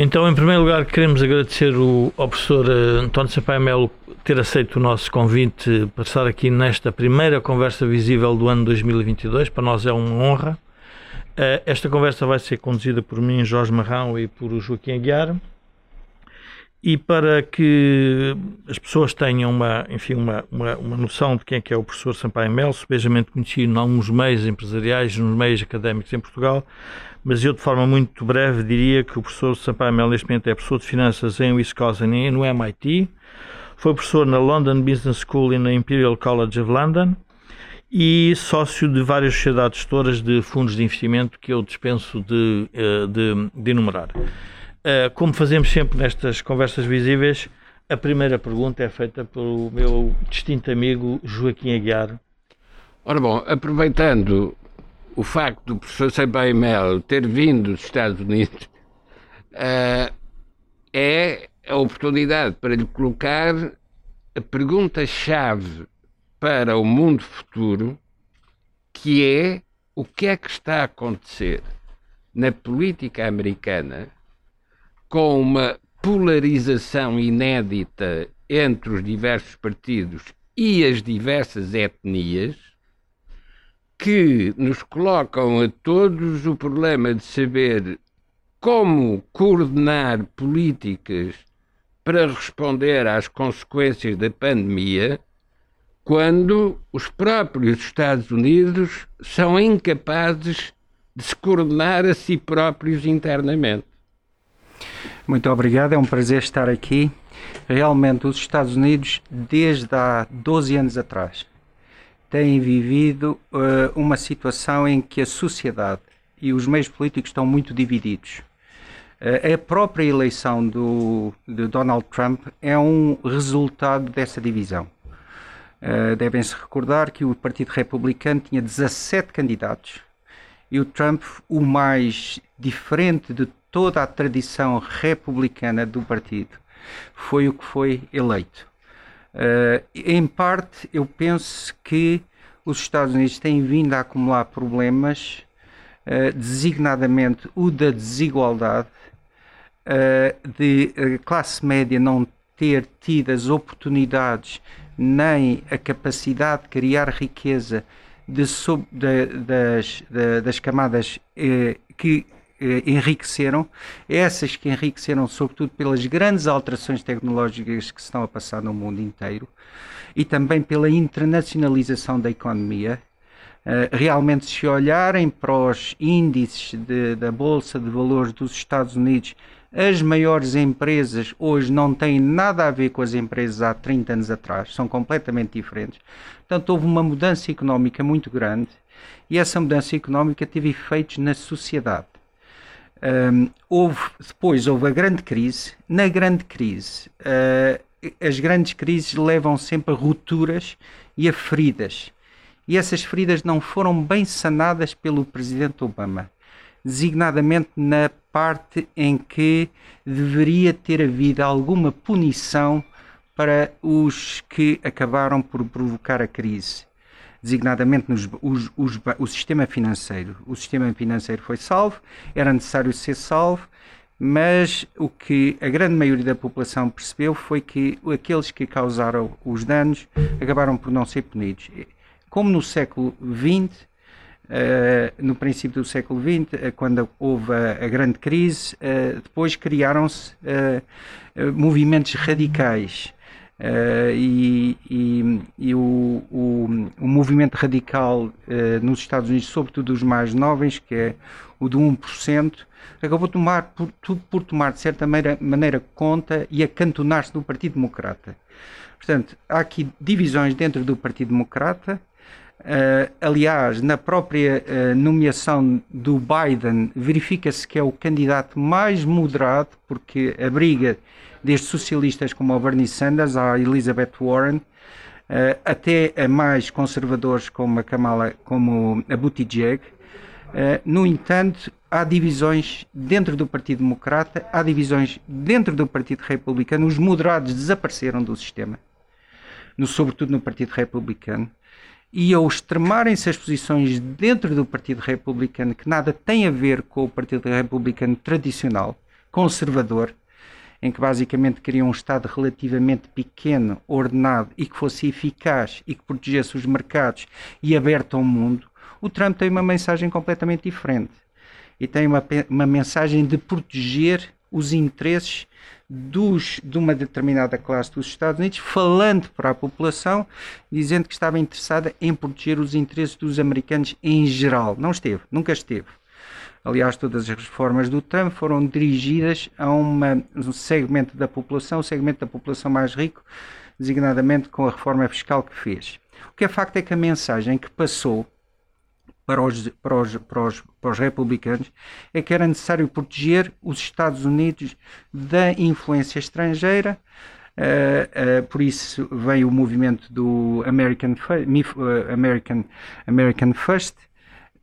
[0.00, 3.90] Então, em primeiro lugar, queremos agradecer o, ao professor eh, António Sampaio Melo
[4.22, 9.48] ter aceito o nosso convite para estar aqui nesta primeira conversa visível do ano 2022.
[9.48, 10.56] Para nós é uma honra.
[11.36, 15.34] Eh, esta conversa vai ser conduzida por mim, Jorge Marrão, e por Joaquim Aguiar.
[16.80, 18.36] E para que
[18.68, 21.82] as pessoas tenham uma, enfim, uma, uma, uma noção de quem é que é o
[21.82, 26.64] professor Sampaio Melo, sebejamente conhecido em alguns meios empresariais, nos meios académicos em Portugal,
[27.28, 30.54] mas eu de forma muito breve diria que o professor Sampaio Melo neste momento é
[30.54, 33.06] professor de finanças em Wisconsin e no MIT,
[33.76, 37.14] foi professor na London Business School e na Imperial College of London
[37.92, 43.06] e sócio de várias sociedades gestoras de fundos de investimento que eu dispenso de, eh,
[43.06, 44.08] de, de enumerar.
[44.82, 47.50] Eh, como fazemos sempre nestas conversas visíveis,
[47.90, 52.18] a primeira pergunta é feita pelo meu distinto amigo Joaquim Aguiar.
[53.04, 54.56] Ora bom, aproveitando
[55.18, 58.70] o facto do professor Sampaio Melo ter vindo dos Estados Unidos
[59.52, 60.14] uh,
[60.92, 63.52] é a oportunidade para lhe colocar
[64.32, 65.88] a pergunta-chave
[66.38, 67.98] para o mundo futuro,
[68.92, 69.60] que é
[69.92, 71.64] o que é que está a acontecer
[72.32, 74.06] na política americana
[75.08, 80.22] com uma polarização inédita entre os diversos partidos
[80.56, 82.68] e as diversas etnias
[84.08, 88.00] que nos colocam a todos o problema de saber
[88.58, 91.34] como coordenar políticas
[92.02, 95.20] para responder às consequências da pandemia
[96.02, 100.72] quando os próprios Estados Unidos são incapazes
[101.14, 103.84] de se coordenar a si próprios internamente.
[105.26, 107.10] Muito obrigado, é um prazer estar aqui.
[107.68, 111.46] Realmente, os Estados Unidos, desde há 12 anos atrás,
[112.30, 116.02] têm vivido uh, uma situação em que a sociedade
[116.40, 118.42] e os meios políticos estão muito divididos.
[119.20, 124.86] Uh, a própria eleição do, de Donald Trump é um resultado dessa divisão.
[125.80, 130.00] Uh, Devem-se recordar que o Partido Republicano tinha 17 candidatos
[130.70, 136.58] e o Trump, o mais diferente de toda a tradição republicana do partido,
[137.14, 138.66] foi o que foi eleito.
[139.38, 142.20] Uh, em parte, eu penso que
[142.64, 145.44] os Estados Unidos têm vindo a acumular problemas,
[146.04, 148.88] uh, designadamente o da desigualdade,
[149.86, 150.92] uh, de
[151.24, 152.26] classe média não
[152.56, 154.60] ter tido as oportunidades
[154.98, 157.84] nem a capacidade de criar riqueza
[158.26, 158.42] de,
[158.90, 161.20] de, das, de, das camadas
[161.96, 162.26] que
[162.86, 163.68] enriqueceram,
[164.08, 169.48] essas que enriqueceram sobretudo pelas grandes alterações tecnológicas que estão a passar no mundo inteiro
[170.14, 173.00] e também pela internacionalização da economia.
[173.66, 179.34] Uh, realmente, se olharem para os índices de, da Bolsa de Valores dos Estados Unidos,
[179.72, 184.30] as maiores empresas hoje não têm nada a ver com as empresas há 30 anos
[184.30, 186.00] atrás, são completamente diferentes.
[186.38, 188.70] Portanto, houve uma mudança económica muito grande
[189.28, 192.06] e essa mudança económica teve efeitos na sociedade.
[193.02, 195.72] Um, houve, depois houve a grande crise.
[195.88, 197.80] Na grande crise, uh,
[198.20, 200.76] as grandes crises levam sempre a rupturas
[201.16, 202.12] e a feridas.
[202.66, 206.30] E essas feridas não foram bem sanadas pelo presidente Obama,
[206.84, 209.68] designadamente na parte em que
[210.04, 212.84] deveria ter havido alguma punição
[213.34, 216.87] para os que acabaram por provocar a crise
[217.42, 220.36] designadamente nos, os, os, o sistema financeiro.
[220.46, 222.00] O sistema financeiro foi salvo,
[222.34, 223.68] era necessário ser salvo,
[224.18, 229.64] mas o que a grande maioria da população percebeu foi que aqueles que causaram os
[229.64, 230.08] danos
[230.40, 231.70] acabaram por não ser punidos.
[232.28, 233.88] Como no século XX,
[234.48, 239.54] Uh, no princípio do século XX, uh, quando houve a, a grande crise, uh, depois
[239.56, 240.32] criaram-se
[241.54, 243.12] movimentos radicais
[243.58, 248.32] Uh, e, e, e o, o, o, movimento radical uh,
[248.80, 251.14] nos Estados Unidos, sobretudo os mais novens, que é
[251.58, 252.52] o do 1%,
[253.02, 258.36] acabou tomar, por, por tomar de certa maneira, maneira conta e acantonar-se no Partido Democrata.
[258.96, 262.00] Portanto, há aqui divisões dentro do Partido Democrata.
[262.60, 264.64] Uh, aliás, na própria
[264.94, 270.96] nomeação do Biden, verifica-se que é o candidato mais moderado, porque abriga
[271.42, 277.80] desde socialistas como o Bernie Sanders à Elizabeth Warren, uh, até a mais conservadores como
[277.80, 279.80] a Kamala, como a Buttigieg.
[280.48, 286.86] Uh, no entanto, há divisões dentro do Partido Democrata, há divisões dentro do Partido Republicano.
[286.86, 288.78] Os moderados desapareceram do sistema,
[289.76, 291.50] no, sobretudo no Partido Republicano.
[292.10, 297.04] E ao extremarem-se as posições dentro do Partido Republicano, que nada tem a ver com
[297.04, 298.98] o Partido Republicano tradicional,
[299.30, 300.14] conservador,
[300.80, 306.02] em que basicamente queria um Estado relativamente pequeno, ordenado e que fosse eficaz e que
[306.02, 307.26] protegesse os mercados
[307.62, 308.68] e aberto ao mundo,
[309.00, 311.12] o Trump tem uma mensagem completamente diferente.
[311.80, 315.46] E tem uma, uma mensagem de proteger os interesses
[315.88, 320.26] dos, de uma determinada classe dos Estados Unidos, falando para a população,
[320.70, 324.76] dizendo que estava interessada em proteger os interesses dos americanos em geral.
[324.78, 325.86] Não esteve, nunca esteve.
[326.68, 331.82] Aliás, todas as reformas do Trump foram dirigidas a uma, um segmento da população, o
[331.82, 333.24] segmento da população mais rico,
[333.80, 335.98] designadamente com a reforma fiscal que fez.
[336.30, 338.26] O que é facto é que a mensagem que passou
[339.24, 341.72] para os, para os, para os, para os republicanos
[342.12, 344.76] é que era necessário proteger os Estados Unidos
[345.10, 346.98] da influência estrangeira.
[347.56, 352.62] Uh, uh, por isso vem o movimento do American, uh, American,
[353.06, 353.96] American First,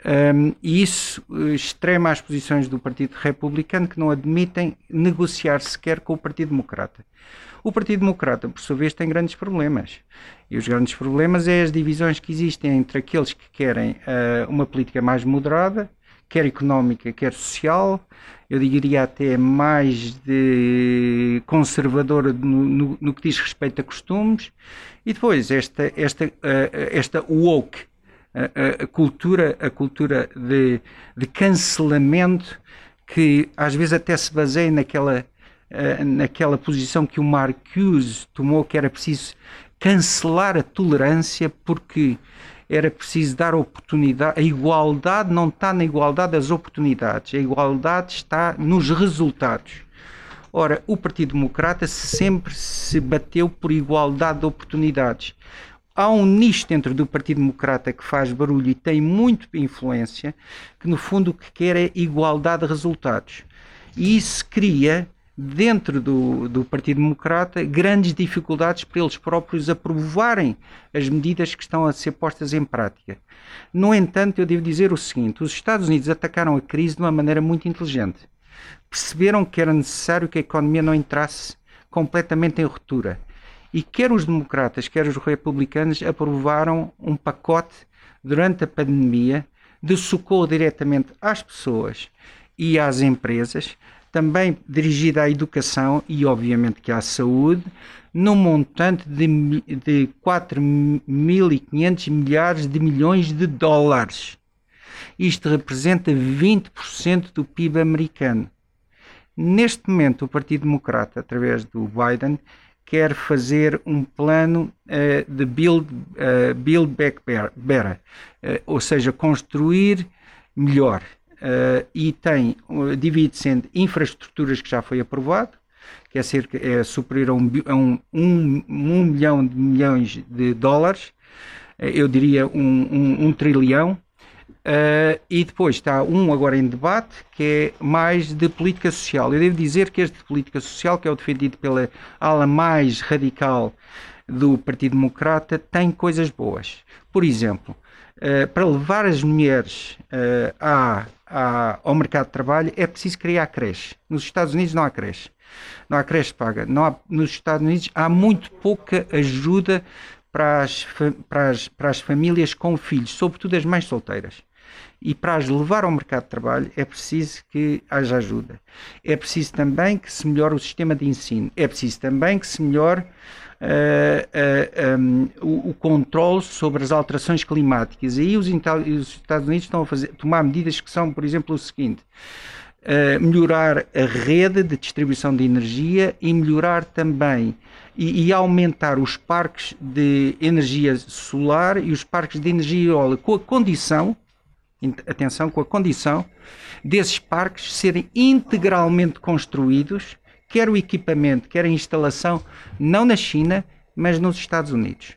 [0.05, 1.23] um, e isso
[1.53, 7.03] extrema as posições do Partido Republicano que não admitem negociar sequer com o Partido Democrata.
[7.63, 9.99] O Partido Democrata, por sua vez, tem grandes problemas.
[10.51, 14.67] E os grandes problemas é as divisões que existem entre aqueles que querem uh, uma
[14.67, 15.89] política mais moderada,
[16.29, 17.99] quer económica, quer social,
[18.47, 24.51] eu diria até mais de conservadora no, no, no que diz respeito a costumes,
[25.03, 26.31] e depois esta, esta, uh,
[26.91, 27.79] esta woke,
[28.35, 30.81] a, a, cultura, a cultura de,
[31.15, 32.59] de cancelamento
[33.07, 35.25] que às vezes até se baseia naquela
[36.05, 39.33] naquela posição que o Marcuse tomou, que era preciso
[39.79, 42.17] cancelar a tolerância porque
[42.69, 44.39] era preciso dar oportunidade.
[44.39, 49.83] A igualdade não está na igualdade das oportunidades, a igualdade está nos resultados.
[50.51, 55.35] Ora, o Partido Democrata sempre se bateu por igualdade de oportunidades.
[55.97, 60.35] Há um nicho dentro do Partido Democrata que faz barulho e tem muito influência,
[60.77, 63.43] que no fundo o que quer é igualdade de resultados.
[63.95, 65.07] E isso cria
[65.37, 70.57] dentro do, do Partido Democrata grandes dificuldades para eles próprios aprovarem
[70.93, 73.17] as medidas que estão a ser postas em prática.
[73.73, 77.11] No entanto, eu devo dizer o seguinte: os Estados Unidos atacaram a crise de uma
[77.11, 78.27] maneira muito inteligente.
[78.89, 81.55] Perceberam que era necessário que a economia não entrasse
[81.89, 83.17] completamente em ruptura.
[83.75, 87.75] E quer os democratas, quer os republicanos aprovaram um pacote
[88.23, 89.45] durante a pandemia
[89.83, 92.07] de socorro diretamente às pessoas
[92.57, 93.75] e às empresas
[94.13, 97.63] também dirigida à educação e, obviamente, que à saúde,
[98.13, 99.27] num montante de,
[99.67, 104.37] de 4.500 milhares de milhões de dólares.
[105.19, 108.49] Isto representa 20% do PIB americano.
[109.35, 112.39] Neste momento, o Partido Democrata, através do Biden,
[112.85, 117.19] quer fazer um plano uh, de build, uh, build back
[117.55, 117.99] better,
[118.43, 120.07] uh, ou seja, construir
[120.55, 121.01] melhor.
[121.93, 122.55] E tem,
[122.97, 125.51] divide-se entre infraestruturas que já foi aprovado,
[126.09, 130.53] que é, cerca, é superior a um, a um, um, um milhão de milhões de
[130.55, 131.11] dólares,
[131.77, 133.95] eu diria um, um trilhão,
[135.29, 139.33] e depois está um agora em debate, que é mais de política social.
[139.33, 141.89] Eu devo dizer que este de política social, que é o defendido pela
[142.19, 143.73] ala mais radical
[144.27, 146.77] do Partido Democrata, tem coisas boas.
[147.11, 147.75] Por exemplo,
[148.53, 149.97] para levar as mulheres
[150.59, 153.95] à à, ao mercado de trabalho, é preciso criar creche.
[154.09, 155.29] Nos Estados Unidos não há creche.
[155.89, 156.63] Não há creche paga.
[156.63, 159.83] Há, nos Estados Unidos há muito pouca ajuda
[160.35, 160.85] para as,
[161.29, 164.43] para, as, para as famílias com filhos, sobretudo as mães solteiras.
[165.01, 168.59] E para as levar ao mercado de trabalho é preciso que haja ajuda.
[169.01, 171.49] É preciso também que se melhore o sistema de ensino.
[171.55, 177.45] É preciso também que se melhore uh, uh, um, o, o, controle sobre as alterações
[177.45, 178.17] climáticas.
[178.17, 181.55] E aí os, os, Estados Unidos estão a fazer, tomar medidas que são, por exemplo,
[181.55, 182.03] o seguinte.
[183.19, 187.55] Melhorar a rede de distribuição de energia e melhorar também
[187.97, 193.33] e, e, aumentar os parques de energia solar e os parques de energia eólica, com
[193.33, 194.15] a condição,
[195.07, 196.25] atenção, com a condição
[196.83, 200.17] desses parques serem integralmente construídos
[200.55, 202.41] quer o equipamento, quer a instalação,
[202.79, 203.65] não na China,
[203.95, 205.15] mas nos Estados Unidos.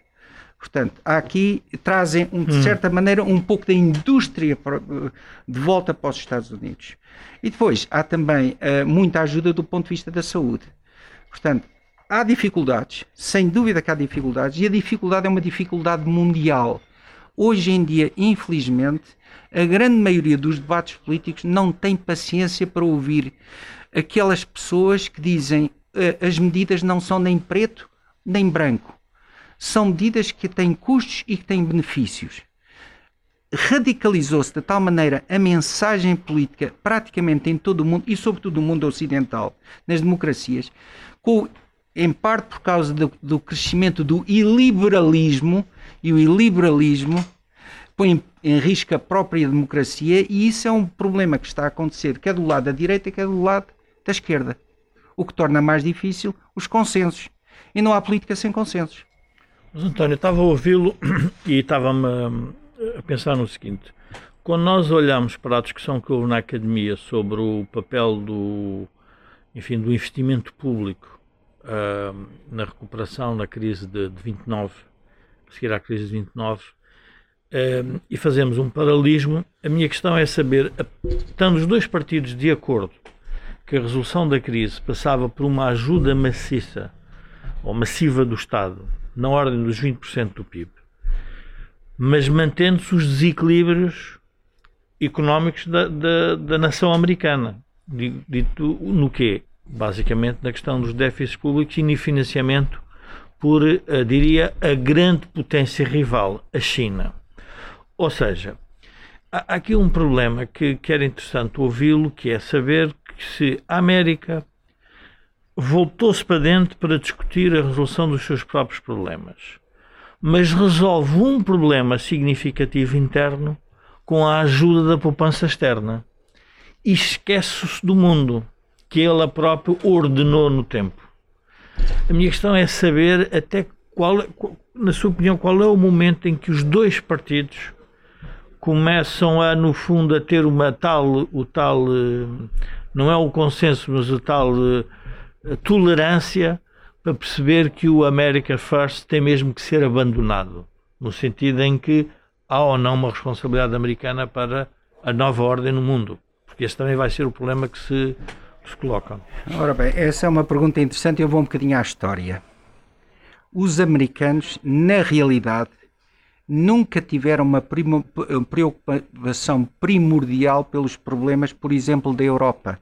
[0.58, 2.62] Portanto, aqui trazem, de hum.
[2.62, 4.58] certa maneira, um pouco da indústria
[5.46, 6.96] de volta para os Estados Unidos.
[7.42, 10.66] E depois, há também uh, muita ajuda do ponto de vista da saúde.
[11.30, 11.68] Portanto,
[12.08, 16.80] há dificuldades, sem dúvida que há dificuldades, e a dificuldade é uma dificuldade mundial.
[17.36, 19.16] Hoje em dia, infelizmente,
[19.54, 23.32] a grande maioria dos debates políticos não tem paciência para ouvir
[23.94, 27.88] aquelas pessoas que dizem uh, as medidas não são nem preto
[28.26, 28.97] nem branco.
[29.58, 32.42] São medidas que têm custos e que têm benefícios.
[33.52, 38.66] radicalizou-se de tal maneira a mensagem política praticamente em todo o mundo e sobretudo no
[38.66, 40.70] mundo ocidental, nas democracias,
[41.22, 41.48] com,
[41.96, 45.64] em parte por causa do, do crescimento do iliberalismo
[46.02, 47.24] e o iliberalismo
[47.96, 52.18] põe em risco a própria democracia e isso é um problema que está a acontecer
[52.18, 53.66] quer do lado da direita, quer do lado
[54.04, 54.56] da esquerda.
[55.16, 57.28] O que torna mais difícil os consensos.
[57.74, 59.07] E não há política sem consensos.
[59.78, 60.96] Mas António, estava a ouvi-lo
[61.46, 62.52] e estava-me
[62.96, 63.94] a pensar no seguinte:
[64.42, 68.88] quando nós olhamos para a discussão que houve na academia sobre o papel do,
[69.54, 71.20] enfim, do investimento público
[71.62, 74.74] uh, na recuperação da crise de, de 29,
[75.48, 80.26] a seguir à crise de 29, uh, e fazemos um paralelismo, a minha questão é
[80.26, 80.72] saber,
[81.06, 82.90] estando os dois partidos de acordo
[83.64, 86.92] que a resolução da crise passava por uma ajuda maciça
[87.62, 90.70] ou massiva do Estado, na ordem dos 20% do PIB,
[91.98, 94.16] mas mantendo-se os desequilíbrios
[95.00, 97.60] económicos da, da, da nação americana.
[97.88, 99.42] Dito no quê?
[99.66, 102.80] Basicamente na questão dos déficits públicos e no financiamento
[103.40, 107.12] por, uh, diria, a grande potência rival, a China.
[107.96, 108.56] Ou seja,
[109.32, 113.78] há aqui um problema que, que era interessante ouvi-lo, que é saber que se a
[113.78, 114.46] América
[115.60, 119.58] voltou-se para dentro para discutir a resolução dos seus próprios problemas
[120.20, 123.56] mas resolve um problema significativo interno
[124.04, 126.04] com a ajuda da poupança externa
[126.84, 128.44] e esquece-se do mundo
[128.88, 131.08] que ele próprio ordenou no tempo.
[132.08, 134.24] A minha questão é saber até qual,
[134.74, 137.72] na sua opinião, qual é o momento em que os dois partidos
[138.58, 142.26] começam a, no fundo, a ter uma tal, o tal, eh,
[142.94, 144.84] não é o consenso, mas o tal eh,
[145.62, 146.60] tolerância
[147.02, 150.66] para perceber que o America First tem mesmo que ser abandonado,
[151.00, 152.08] no sentido em que
[152.48, 154.68] há ou não uma responsabilidade americana para
[155.02, 158.16] a nova ordem no mundo, porque esse também vai ser o problema que se,
[158.64, 159.20] se coloca.
[159.58, 162.42] Ora bem, essa é uma pergunta interessante, eu vou um bocadinho à história.
[163.52, 165.70] Os americanos, na realidade,
[166.46, 167.62] nunca tiveram uma
[168.50, 172.78] preocupação primordial pelos problemas, por exemplo, da Europa,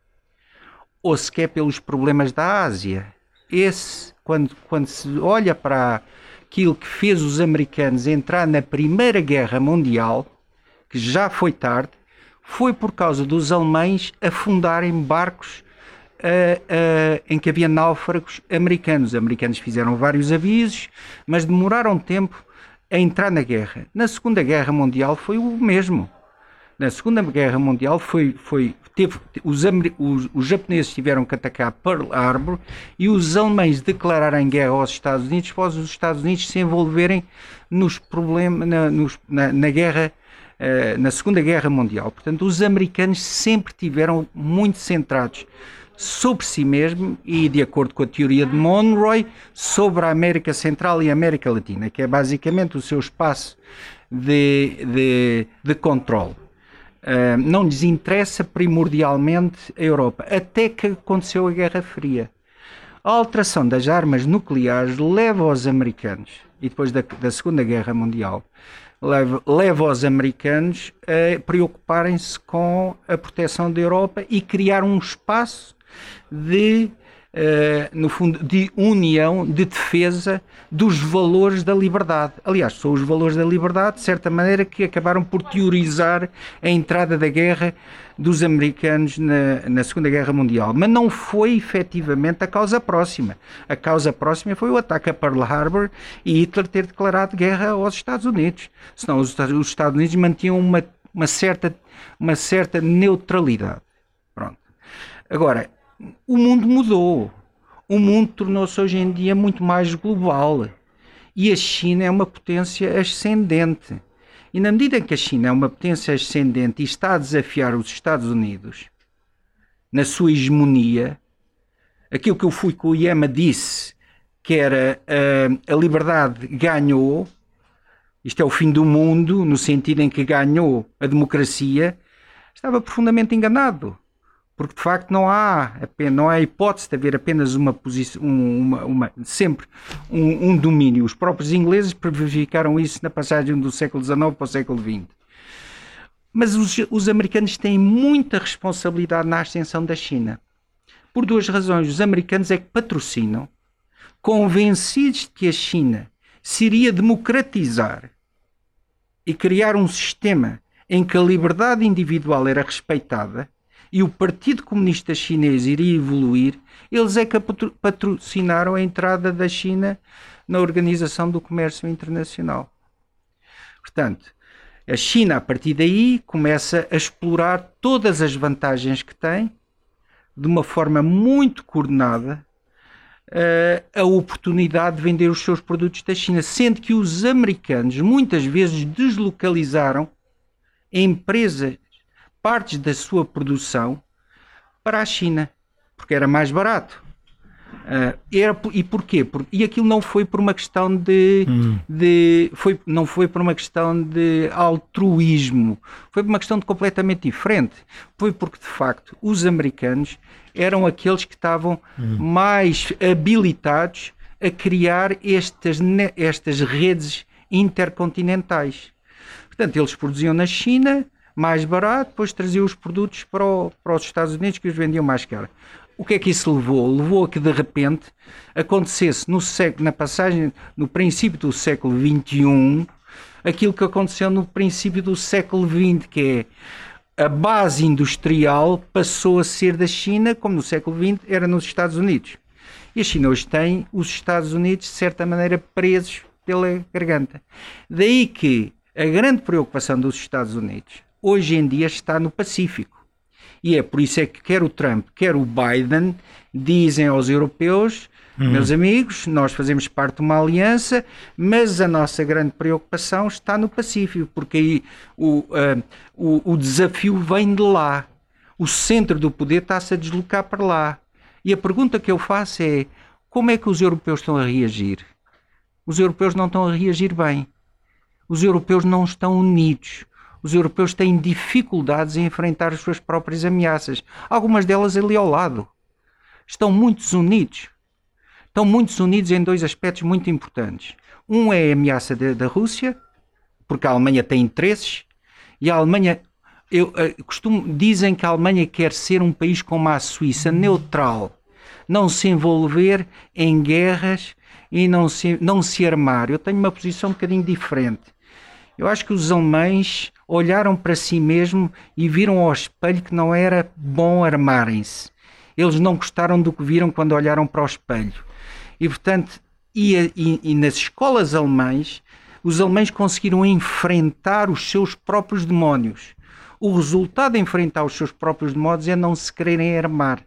[1.07, 3.07] ou sequer pelos problemas da Ásia.
[3.51, 6.03] Esse quando, quando se olha para
[6.43, 10.27] aquilo que fez os americanos entrar na Primeira Guerra Mundial,
[10.91, 11.93] que já foi tarde,
[12.43, 15.63] foi por causa dos alemães afundarem barcos
[16.19, 19.11] uh, uh, em que havia náufragos americanos.
[19.11, 20.89] Os americanos fizeram vários avisos,
[21.25, 22.45] mas demoraram tempo
[22.91, 23.87] a entrar na guerra.
[23.95, 26.11] Na Segunda Guerra Mundial foi o mesmo
[26.79, 29.63] na Segunda Guerra Mundial foi, foi teve, os,
[29.99, 32.59] os, os, japoneses tiveram que atacar Pearl Harbor
[32.99, 37.23] e os alemães declararem guerra aos Estados Unidos após os Estados Unidos se envolverem
[37.71, 40.11] nos problemas na, nos, na, na guerra
[40.59, 42.11] uh, na Segunda Guerra Mundial.
[42.11, 45.47] Portanto, os americanos sempre tiveram muito centrados
[45.95, 51.03] sobre si mesmo e, de acordo com a teoria de Monroe, sobre a América Central
[51.03, 53.59] e a América Latina, que é basicamente o seu espaço
[54.11, 56.46] de, de, de controle.
[57.39, 62.31] Não lhes interessa primordialmente a Europa, até que aconteceu a Guerra Fria.
[63.05, 68.43] A alteração das armas nucleares leva os americanos, e depois da, da Segunda Guerra Mundial,
[69.01, 75.77] leva, leva os americanos a preocuparem-se com a proteção da Europa e criar um espaço
[76.31, 76.91] de
[77.37, 80.41] Uh, no fundo, de união, de defesa
[80.73, 82.33] dos valores da liberdade.
[82.43, 86.31] Aliás, são os valores da liberdade, de certa maneira, que acabaram por teorizar
[86.63, 87.75] a entrada da guerra
[88.19, 90.73] dos americanos na, na Segunda Guerra Mundial.
[90.73, 93.37] Mas não foi efetivamente a causa próxima.
[93.69, 95.91] A causa próxima foi o ataque a Pearl Harbor
[96.25, 98.71] e Hitler ter declarado guerra aos Estados Unidos.
[98.95, 101.75] Senão os, os Estados Unidos mantinham uma, uma, certa,
[102.19, 103.83] uma certa neutralidade.
[104.35, 104.57] Pronto.
[105.29, 105.69] Agora,
[106.27, 107.31] o mundo mudou.
[107.89, 110.69] O mundo tornou-se hoje em dia muito mais global.
[111.35, 114.01] E a China é uma potência ascendente.
[114.53, 117.75] E na medida em que a China é uma potência ascendente e está a desafiar
[117.75, 118.87] os Estados Unidos
[119.93, 121.19] na sua hegemonia,
[122.11, 123.95] aquilo que o Fukuyama disse,
[124.43, 127.29] que era uh, a liberdade ganhou,
[128.25, 131.97] isto é o fim do mundo, no sentido em que ganhou a democracia,
[132.55, 133.97] estava profundamente enganado
[134.57, 135.73] porque de facto não há
[136.11, 139.67] não há hipótese de haver apenas uma posição, uma, uma, sempre
[140.11, 141.05] um, um, domínio.
[141.05, 145.05] Os próprios ingleses verificaram isso na passagem do século XIX para o século XX.
[146.33, 150.41] Mas os, os americanos têm muita responsabilidade na ascensão da China.
[151.13, 151.89] Por duas razões.
[151.89, 153.49] Os americanos é que patrocinam,
[154.23, 156.11] convencidos de que a China
[156.43, 158.11] se iria democratizar
[159.27, 163.49] e criar um sistema em que a liberdade individual era respeitada
[163.93, 166.59] e o Partido Comunista Chinês iria evoluir,
[166.91, 167.39] eles é que
[167.81, 169.99] patrocinaram a entrada da China
[170.47, 172.73] na Organização do Comércio Internacional.
[173.81, 174.35] Portanto,
[174.89, 179.51] a China, a partir daí, começa a explorar todas as vantagens que tem,
[180.37, 182.47] de uma forma muito coordenada,
[183.31, 188.45] uh, a oportunidade de vender os seus produtos da China, sendo que os americanos muitas
[188.45, 190.09] vezes deslocalizaram
[190.93, 191.79] empresas,
[192.47, 194.01] partes da sua produção
[194.85, 195.51] para a China,
[195.97, 197.03] porque era mais barato.
[197.73, 199.25] Uh, era, e porquê?
[199.25, 201.77] Por, e aquilo não foi por uma questão de, hum.
[201.89, 205.77] de foi, não foi por uma questão de altruísmo,
[206.13, 207.75] foi por uma questão de completamente diferente.
[208.17, 210.17] Foi porque de facto os americanos
[210.55, 212.17] eram aqueles que estavam hum.
[212.17, 215.81] mais habilitados a criar estas,
[216.17, 218.93] estas redes intercontinentais.
[219.49, 221.05] Portanto, eles produziam na China
[221.37, 225.05] mais barato, depois traziam os produtos para, o, para os Estados Unidos que os vendiam
[225.05, 225.49] mais caro.
[225.99, 226.97] O que é que isso levou?
[226.97, 228.07] Levou a que de repente
[228.55, 232.87] acontecesse no século, na passagem, no princípio do século XXI,
[233.45, 236.47] aquilo que aconteceu no princípio do século XX, que
[237.17, 241.65] é a base industrial passou a ser da China, como no século XX era nos
[241.65, 242.37] Estados Unidos.
[242.95, 247.41] E a China hoje tem os Estados Unidos, de certa maneira, presos pela garganta.
[247.89, 252.97] Daí que a grande preocupação dos Estados Unidos hoje em dia está no Pacífico.
[253.63, 256.15] E é por isso é que quer o Trump, quer o Biden
[256.53, 258.09] dizem aos europeus,
[258.39, 258.53] uhum.
[258.53, 261.05] meus amigos, nós fazemos parte de uma aliança,
[261.37, 264.85] mas a nossa grande preocupação está no Pacífico, porque aí
[265.17, 265.83] o, uh,
[266.15, 268.07] o, o desafio vem de lá.
[268.59, 270.99] O centro do poder está-se a deslocar para lá.
[271.45, 272.87] E a pergunta que eu faço é:
[273.29, 275.05] como é que os europeus estão a reagir?
[275.85, 277.47] Os europeus não estão a reagir bem.
[278.29, 280.05] Os europeus não estão unidos
[280.47, 285.67] os europeus têm dificuldades em enfrentar as suas próprias ameaças, algumas delas ali ao lado.
[286.47, 287.69] Estão muito unidos.
[288.47, 290.95] Estão muito unidos em dois aspectos muito importantes.
[291.29, 292.97] Um é a ameaça de, da Rússia,
[293.67, 295.05] porque a Alemanha tem interesses,
[295.61, 296.21] e a Alemanha
[296.71, 301.37] eu, uh, costumo, dizem que a Alemanha quer ser um país como a Suíça, neutral,
[301.89, 304.37] não se envolver em guerras
[304.71, 306.31] e não se, não se armar.
[306.31, 308.15] Eu tenho uma posição um bocadinho diferente.
[308.79, 313.35] Eu acho que os alemães olharam para si mesmo e viram ao espelho que não
[313.35, 315.11] era bom armarem-se.
[315.57, 318.13] Eles não gostaram do que viram quando olharam para o espelho.
[318.79, 319.41] E, portanto,
[319.75, 322.03] e, e, e nas escolas alemães,
[322.43, 326.15] os alemães conseguiram enfrentar os seus próprios demónios.
[326.61, 330.23] O resultado de enfrentar os seus próprios demónios é não se quererem armar.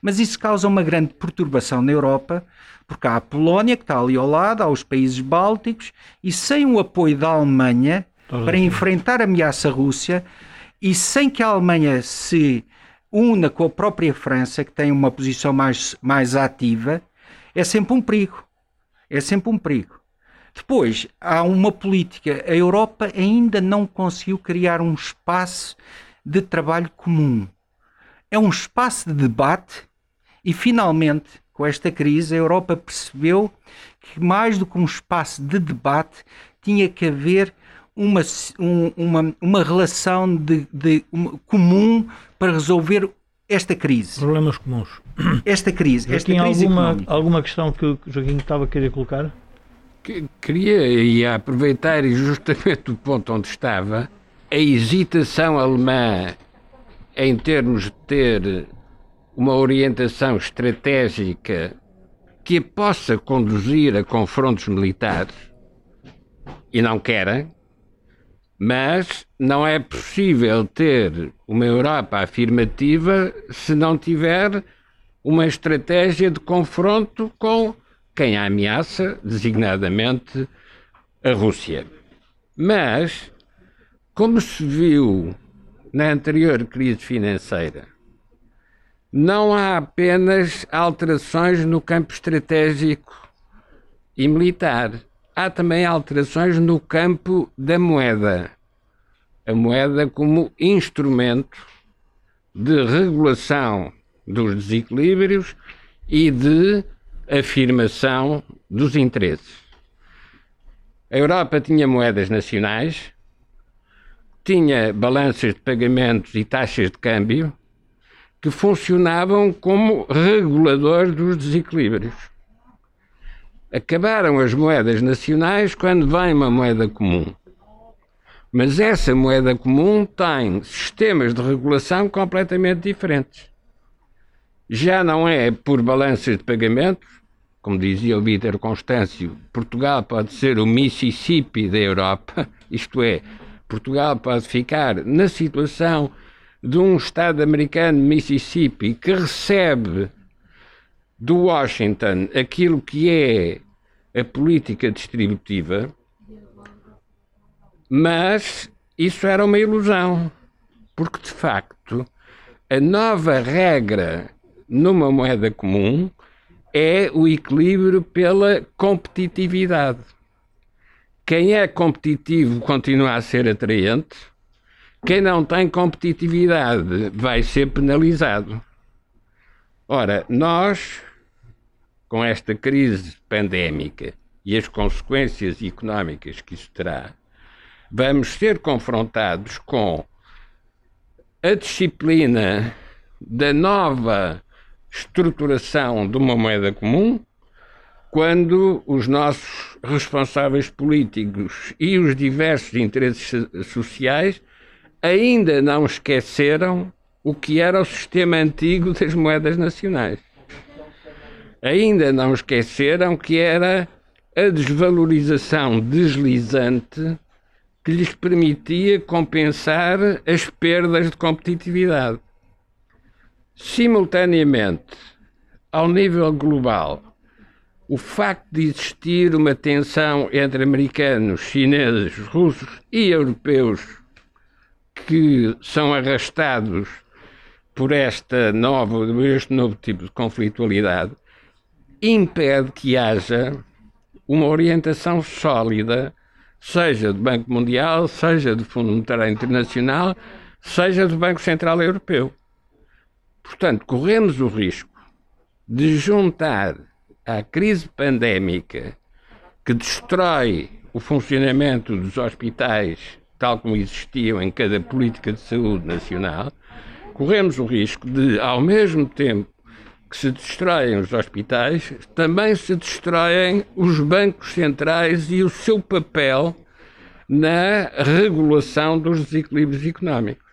[0.00, 2.44] Mas isso causa uma grande perturbação na Europa,
[2.86, 6.64] porque há a Polónia, que está ali ao lado, há os países bálticos, e sem
[6.66, 10.24] o apoio da Alemanha para enfrentar a ameaça Rússia,
[10.80, 12.64] e sem que a Alemanha se
[13.10, 17.02] una com a própria França, que tem uma posição mais, mais ativa,
[17.54, 18.44] é sempre um perigo.
[19.10, 19.98] É sempre um perigo.
[20.54, 22.44] Depois, há uma política.
[22.46, 25.76] A Europa ainda não conseguiu criar um espaço
[26.24, 27.48] de trabalho comum.
[28.30, 29.88] É um espaço de debate
[30.44, 33.50] e, finalmente, com esta crise, a Europa percebeu
[34.00, 36.24] que mais do que um espaço de debate,
[36.60, 37.54] tinha que haver
[37.98, 38.20] uma,
[38.60, 42.06] um, uma, uma relação de, de uma, comum
[42.38, 43.10] para resolver
[43.48, 44.20] esta crise.
[44.20, 44.88] Problemas comuns.
[45.44, 46.14] Esta crise.
[46.14, 49.32] Esta Joaquim, crise alguma, alguma questão que o Joaquim estava a querer colocar?
[50.40, 54.08] Queria e aproveitar justamente o ponto onde estava,
[54.50, 56.34] a hesitação alemã
[57.16, 58.68] em termos de ter
[59.36, 61.74] uma orientação estratégica
[62.44, 65.34] que a possa conduzir a confrontos militares,
[66.72, 67.50] e não querem,
[68.58, 74.64] mas não é possível ter uma Europa afirmativa se não tiver
[75.22, 77.74] uma estratégia de confronto com
[78.14, 80.48] quem a ameaça, designadamente
[81.22, 81.86] a Rússia.
[82.56, 83.32] Mas,
[84.12, 85.34] como se viu
[85.92, 87.86] na anterior crise financeira,
[89.12, 93.30] não há apenas alterações no campo estratégico
[94.16, 94.92] e militar.
[95.40, 98.50] Há também alterações no campo da moeda.
[99.46, 101.64] A moeda como instrumento
[102.52, 103.92] de regulação
[104.26, 105.54] dos desequilíbrios
[106.08, 106.82] e de
[107.30, 109.54] afirmação dos interesses.
[111.08, 113.12] A Europa tinha moedas nacionais,
[114.42, 117.52] tinha balanças de pagamentos e taxas de câmbio,
[118.42, 122.37] que funcionavam como regulador dos desequilíbrios.
[123.72, 127.26] Acabaram as moedas nacionais quando vem uma moeda comum.
[128.50, 133.50] Mas essa moeda comum tem sistemas de regulação completamente diferentes.
[134.70, 137.06] Já não é por balanças de pagamentos,
[137.60, 143.20] como dizia o Vítor Constâncio, Portugal pode ser o Mississippi da Europa, isto é,
[143.68, 146.10] Portugal pode ficar na situação
[146.62, 150.08] de um Estado americano, Mississippi, que recebe
[151.18, 153.60] do Washington aquilo que é
[154.18, 155.92] a política distributiva,
[157.88, 160.30] mas isso era uma ilusão,
[160.94, 162.06] porque de facto
[162.70, 164.30] a nova regra
[164.68, 166.10] numa moeda comum
[166.74, 170.00] é o equilíbrio pela competitividade.
[171.24, 174.16] Quem é competitivo continua a ser atraente,
[175.06, 178.60] quem não tem competitividade vai ser penalizado.
[179.86, 181.00] Ora, nós,
[182.08, 187.12] com esta crise pandémica e as consequências económicas que isso terá,
[187.90, 190.04] vamos ser confrontados com
[191.42, 192.74] a disciplina
[193.20, 194.42] da nova
[194.90, 197.20] estruturação de uma moeda comum,
[198.10, 204.40] quando os nossos responsáveis políticos e os diversos interesses sociais
[205.02, 206.92] ainda não esqueceram
[207.22, 210.27] o que era o sistema antigo das moedas nacionais.
[211.62, 213.88] Ainda não esqueceram que era
[214.36, 217.18] a desvalorização deslizante
[217.84, 222.20] que lhes permitia compensar as perdas de competitividade.
[223.56, 224.96] Simultaneamente,
[225.72, 227.02] ao nível global,
[227.88, 233.80] o facto de existir uma tensão entre americanos, chineses, russos e europeus
[235.06, 236.88] que são arrastados
[237.74, 241.12] por esta nova, este novo tipo de conflitualidade,
[242.02, 243.52] impede que haja
[244.26, 246.14] uma orientação sólida,
[246.60, 250.16] seja do Banco Mundial, seja do Fundo Monetário Internacional,
[250.60, 252.32] seja do Banco Central Europeu.
[253.42, 254.90] Portanto, corremos o risco
[255.66, 256.76] de juntar
[257.24, 258.96] à crise pandémica
[259.64, 266.50] que destrói o funcionamento dos hospitais tal como existiam em cada política de saúde nacional,
[267.14, 269.48] corremos o risco de, ao mesmo tempo
[270.08, 276.56] que se destroem os hospitais, também se destroem os bancos centrais e o seu papel
[277.28, 280.48] na regulação dos desequilíbrios económicos.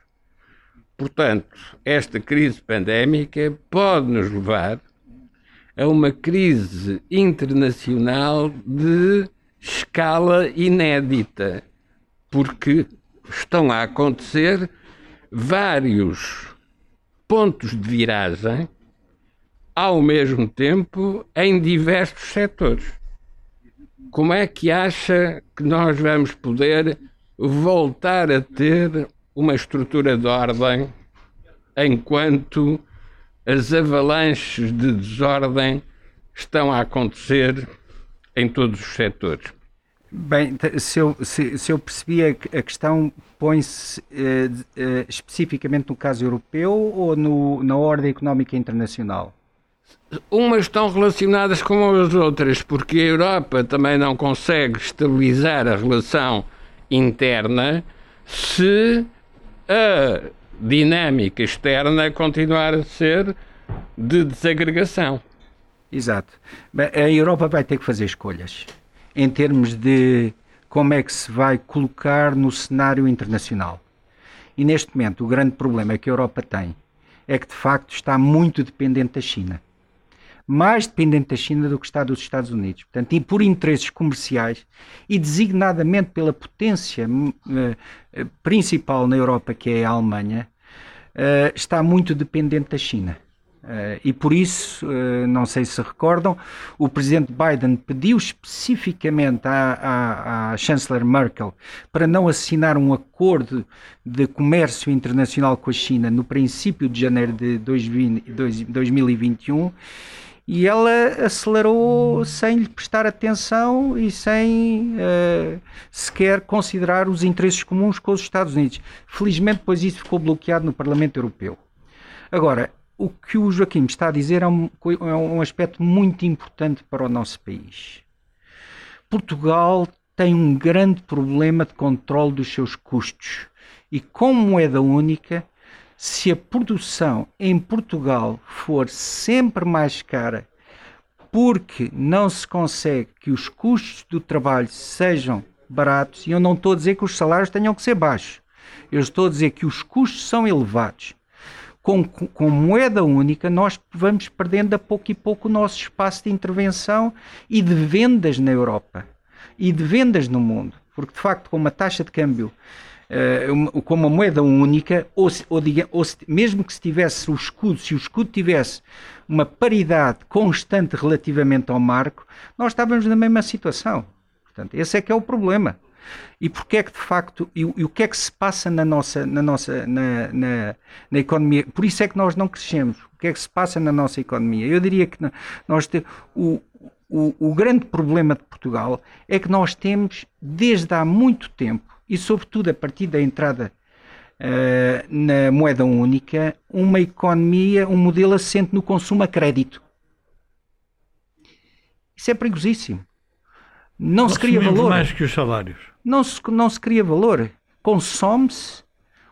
[0.98, 4.80] Portanto, esta crise pandémica pode nos levar
[5.78, 11.64] a uma crise internacional de escala inédita
[12.30, 12.86] porque
[13.30, 14.70] estão a acontecer
[15.32, 16.48] vários
[17.28, 18.70] pontos de viragem
[19.76, 22.94] ao mesmo tempo em diversos setores.
[24.10, 26.98] Como é que acha que nós vamos poder
[27.38, 30.90] voltar a ter uma estrutura de ordem
[31.76, 32.80] enquanto
[33.46, 35.84] as avalanches de desordem
[36.34, 37.68] estão a acontecer
[38.34, 39.54] em todos os setores?
[40.10, 45.96] Bem, se eu, se, se eu percebi a, a questão, põe-se uh, uh, especificamente no
[45.96, 49.34] caso europeu ou no, na ordem económica internacional?
[50.30, 56.46] Umas estão relacionadas com as outras, porque a Europa também não consegue estabilizar a relação
[56.90, 57.84] interna
[58.26, 59.06] se
[59.68, 60.22] a
[60.60, 63.36] dinâmica externa continuar a ser
[63.98, 65.20] de desagregação.
[65.92, 66.34] Exato.
[66.94, 68.66] A Europa vai ter que fazer escolhas
[69.16, 70.34] em termos de
[70.68, 73.82] como é que se vai colocar no cenário internacional.
[74.58, 76.76] E neste momento, o grande problema que a Europa tem
[77.28, 79.62] é que de facto está muito dependente da China.
[80.48, 82.84] Mais dependente da China do que está dos Estados Unidos.
[82.84, 84.66] Portanto, e por interesses comerciais
[85.10, 90.48] e designadamente pela potência uh, principal na Europa, que é a Alemanha,
[91.16, 93.18] uh, está muito dependente da China.
[93.64, 94.86] Uh, e por isso,
[95.28, 96.38] não sei se recordam,
[96.78, 101.52] o presidente Biden pediu especificamente à, à, à, chanceler Merkel
[101.92, 103.66] para não assinar um acordo
[104.06, 108.32] de comércio internacional com a China no princípio de janeiro de 2020,
[108.70, 109.72] 2021
[110.48, 110.92] e ela
[111.26, 118.22] acelerou sem lhe prestar atenção e sem uh, sequer considerar os interesses comuns com os
[118.22, 118.80] Estados Unidos.
[119.08, 121.58] Felizmente, depois isso ficou bloqueado no Parlamento Europeu.
[122.32, 126.84] Agora, o que o Joaquim está a dizer é um, é um aspecto muito importante
[126.84, 128.02] para o nosso país.
[129.10, 133.48] Portugal tem um grande problema de controle dos seus custos
[133.92, 135.44] e, como moeda única,
[135.98, 140.48] se a produção em Portugal for sempre mais cara
[141.36, 146.72] porque não se consegue que os custos do trabalho sejam baratos, e eu não estou
[146.72, 148.40] a dizer que os salários tenham que ser baixos.
[148.90, 151.14] Eu estou a dizer que os custos são elevados.
[151.82, 156.32] Com, com, moeda única, nós vamos perdendo a pouco e pouco o nosso espaço de
[156.32, 157.14] intervenção
[157.50, 159.06] e de vendas na Europa
[159.60, 160.78] e de vendas no mundo.
[160.96, 162.50] Porque, de facto, com uma taxa de câmbio,
[163.10, 167.36] uh, com uma moeda única, ou, ou, diga, ou se, mesmo que se tivesse o
[167.36, 168.82] escudo, se o escudo tivesse
[169.28, 172.26] uma paridade constante relativamente ao marco,
[172.58, 174.06] nós estávamos na mesma situação.
[174.44, 175.78] Portanto, esse é que é o problema.
[176.40, 178.86] E porque é que de facto, e, e, o que é que se passa na
[178.86, 180.76] nossa, na nossa, na, na,
[181.10, 181.66] na, economia?
[181.74, 182.98] Por isso é que nós não crescemos.
[183.14, 184.68] O que é que se passa na nossa economia?
[184.68, 185.18] Eu diria que
[185.68, 185.90] nós
[186.36, 186.62] o,
[187.10, 192.18] o, o grande problema de Portugal é que nós temos, desde há muito tempo, e
[192.18, 193.72] sobretudo a partir da entrada
[194.40, 199.82] uh, na moeda única, uma economia, um modelo assente no consumo a crédito.
[202.16, 203.06] Isso é perigosíssimo.
[203.98, 204.90] Não se cria valor.
[204.90, 205.78] mais que os salários.
[206.04, 207.50] Não se, não se cria valor.
[207.82, 208.84] Consome-se.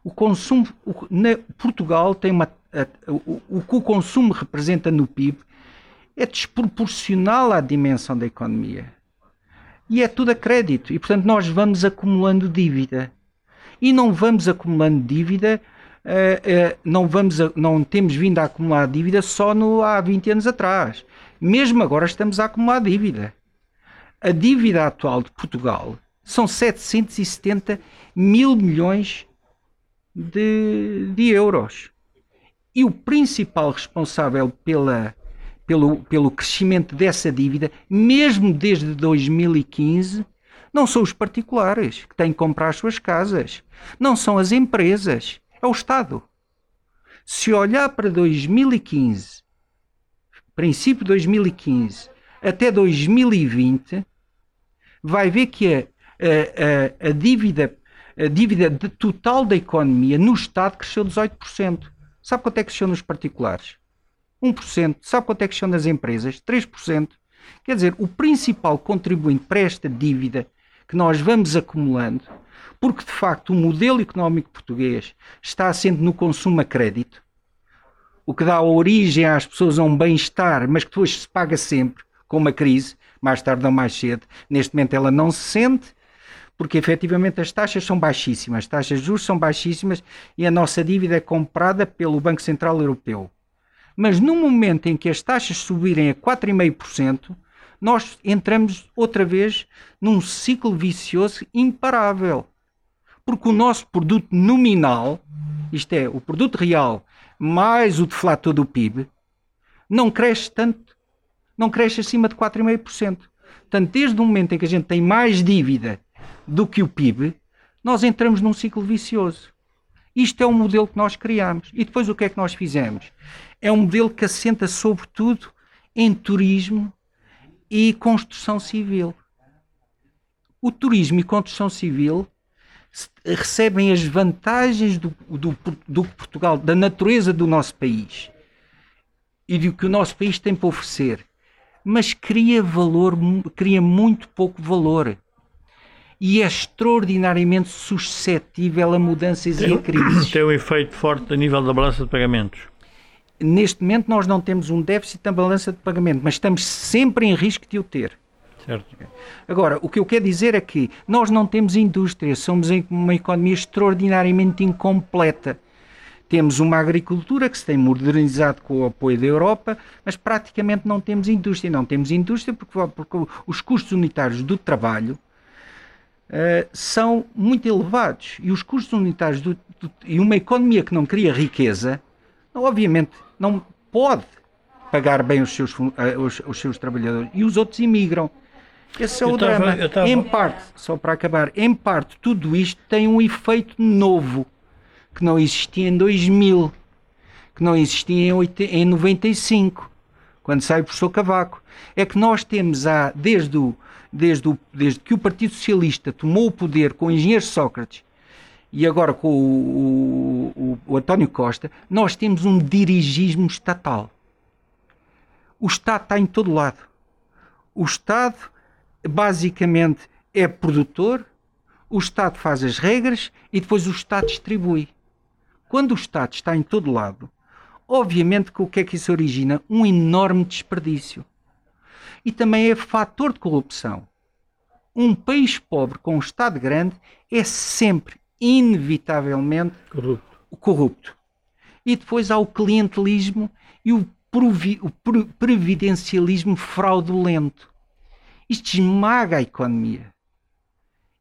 [0.04, 0.68] O consumo.
[0.86, 2.50] O, na, Portugal tem uma.
[2.72, 5.38] A, o, o que o consumo representa no PIB
[6.16, 8.94] é desproporcional à dimensão da economia.
[9.94, 10.92] E é tudo a crédito.
[10.92, 13.12] E, portanto, nós vamos acumulando dívida.
[13.80, 15.62] E não vamos acumulando dívida,
[16.04, 20.32] uh, uh, não, vamos a, não temos vindo a acumular dívida só no, há 20
[20.32, 21.06] anos atrás.
[21.40, 23.36] Mesmo agora estamos a acumular dívida.
[24.20, 27.80] A dívida atual de Portugal são 770
[28.16, 29.28] mil milhões
[30.16, 31.92] de, de euros.
[32.74, 35.16] E o principal responsável pela,
[35.66, 40.26] pelo, pelo crescimento dessa dívida, mesmo desde 2015,
[40.74, 43.64] não são os particulares que têm que comprar as suas casas,
[44.00, 46.24] não são as empresas, é o Estado.
[47.26, 49.44] Se olhar para 2015,
[50.56, 52.10] princípio de 2015
[52.42, 54.06] até 2020,
[55.02, 57.78] vai ver que a, a, a, a dívida,
[58.18, 61.90] a dívida total da economia no Estado cresceu 18%.
[62.22, 63.78] Sabe quanto é que cresceu nos particulares?
[64.44, 64.98] 1%.
[65.02, 66.42] Sabe quanto é que cresceu nas empresas?
[66.42, 67.10] 3%.
[67.64, 70.46] Quer dizer, o principal contribuinte para esta dívida
[70.88, 72.24] que nós vamos acumulando,
[72.80, 77.24] porque de facto o modelo económico português está assente no consumo a crédito,
[78.26, 82.04] o que dá origem às pessoas a um bem-estar, mas que depois se paga sempre
[82.28, 84.26] com uma crise, mais tarde ou mais cedo.
[84.50, 85.96] Neste momento ela não se sente,
[86.58, 90.04] porque efetivamente as taxas são baixíssimas, as taxas de juros são baixíssimas
[90.38, 93.30] e a nossa dívida é comprada pelo Banco Central Europeu.
[93.96, 97.36] Mas no momento em que as taxas subirem a 4,5%,
[97.80, 99.68] nós entramos outra vez
[100.00, 102.48] num ciclo vicioso imparável.
[103.26, 105.20] Porque o nosso produto nominal,
[105.72, 107.06] isto é, o produto real
[107.38, 109.08] mais o deflator do PIB,
[109.90, 110.94] não cresce tanto
[111.58, 113.18] não cresce acima de 4,5%.
[113.60, 116.00] Portanto, desde o momento em que a gente tem mais dívida
[116.48, 117.36] do que o PIB,
[117.84, 119.53] nós entramos num ciclo vicioso.
[120.16, 121.70] Isto é o modelo que nós criamos.
[121.74, 123.12] E depois o que é que nós fizemos?
[123.62, 125.52] É um modelo que assenta sobretudo
[125.96, 126.92] em turismo
[127.70, 129.14] e construção civil.
[130.62, 132.28] O turismo e construção civil
[133.26, 138.30] recebem as vantagens do, do, do Portugal, da natureza do nosso país
[139.48, 141.26] e do que o nosso país tem para oferecer
[141.84, 143.18] mas cria valor,
[143.56, 145.18] cria muito pouco valor.
[146.20, 150.32] E é extraordinariamente suscetível a mudanças tem, e a crises.
[150.32, 152.62] Tem um efeito forte a nível da balança de pagamentos.
[153.40, 157.36] Neste momento nós não temos um déficit na balança de pagamento, mas estamos sempre em
[157.36, 158.18] risco de o ter.
[158.66, 158.86] Certo.
[159.48, 163.54] Agora, o que eu quero dizer é que nós não temos indústria, somos uma economia
[163.54, 165.60] extraordinariamente incompleta.
[166.30, 171.02] Temos uma agricultura que se tem modernizado com o apoio da Europa, mas praticamente não
[171.02, 171.70] temos indústria.
[171.70, 175.20] Não temos indústria porque, porque os custos unitários do trabalho
[176.34, 178.38] uh, são muito elevados.
[178.42, 182.02] E os custos unitários do, do, e uma economia que não cria riqueza,
[182.54, 184.26] obviamente, não pode
[184.92, 187.30] pagar bem os seus, uh, os, os, seus trabalhadores.
[187.34, 188.30] E os outros imigram.
[189.00, 189.90] Esse é o tava, drama.
[189.90, 190.10] Tava...
[190.10, 194.46] Em parte, só para acabar, em parte, tudo isto tem um efeito novo
[195.16, 196.72] que não existia em 2000,
[197.56, 199.92] que não existia em, 80, em 95,
[200.42, 201.62] quando sai o professor Cavaco.
[201.96, 203.76] É que nós temos, a, desde, o,
[204.14, 208.04] desde, o, desde que o Partido Socialista tomou o poder com o engenheiro Sócrates
[208.72, 214.12] e agora com o, o, o António Costa, nós temos um dirigismo estatal.
[215.60, 216.80] O Estado está em todo lado.
[217.74, 218.38] O Estado,
[219.08, 220.02] basicamente,
[220.34, 221.26] é produtor,
[221.90, 224.90] o Estado faz as regras e depois o Estado distribui.
[225.68, 227.30] Quando o Estado está em todo lado,
[227.88, 229.62] obviamente que o que é que isso origina?
[229.70, 231.26] Um enorme desperdício.
[232.26, 234.08] E também é fator de corrupção.
[234.96, 236.96] um país pobre com um Estado grande
[237.32, 240.38] é sempre, inevitavelmente, corrupto.
[240.60, 241.18] corrupto.
[241.86, 243.50] E depois há o clientelismo
[243.84, 244.08] e o,
[244.82, 244.90] o
[245.38, 247.74] previdencialismo fraudulento.
[248.50, 250.14] Isto esmaga a economia.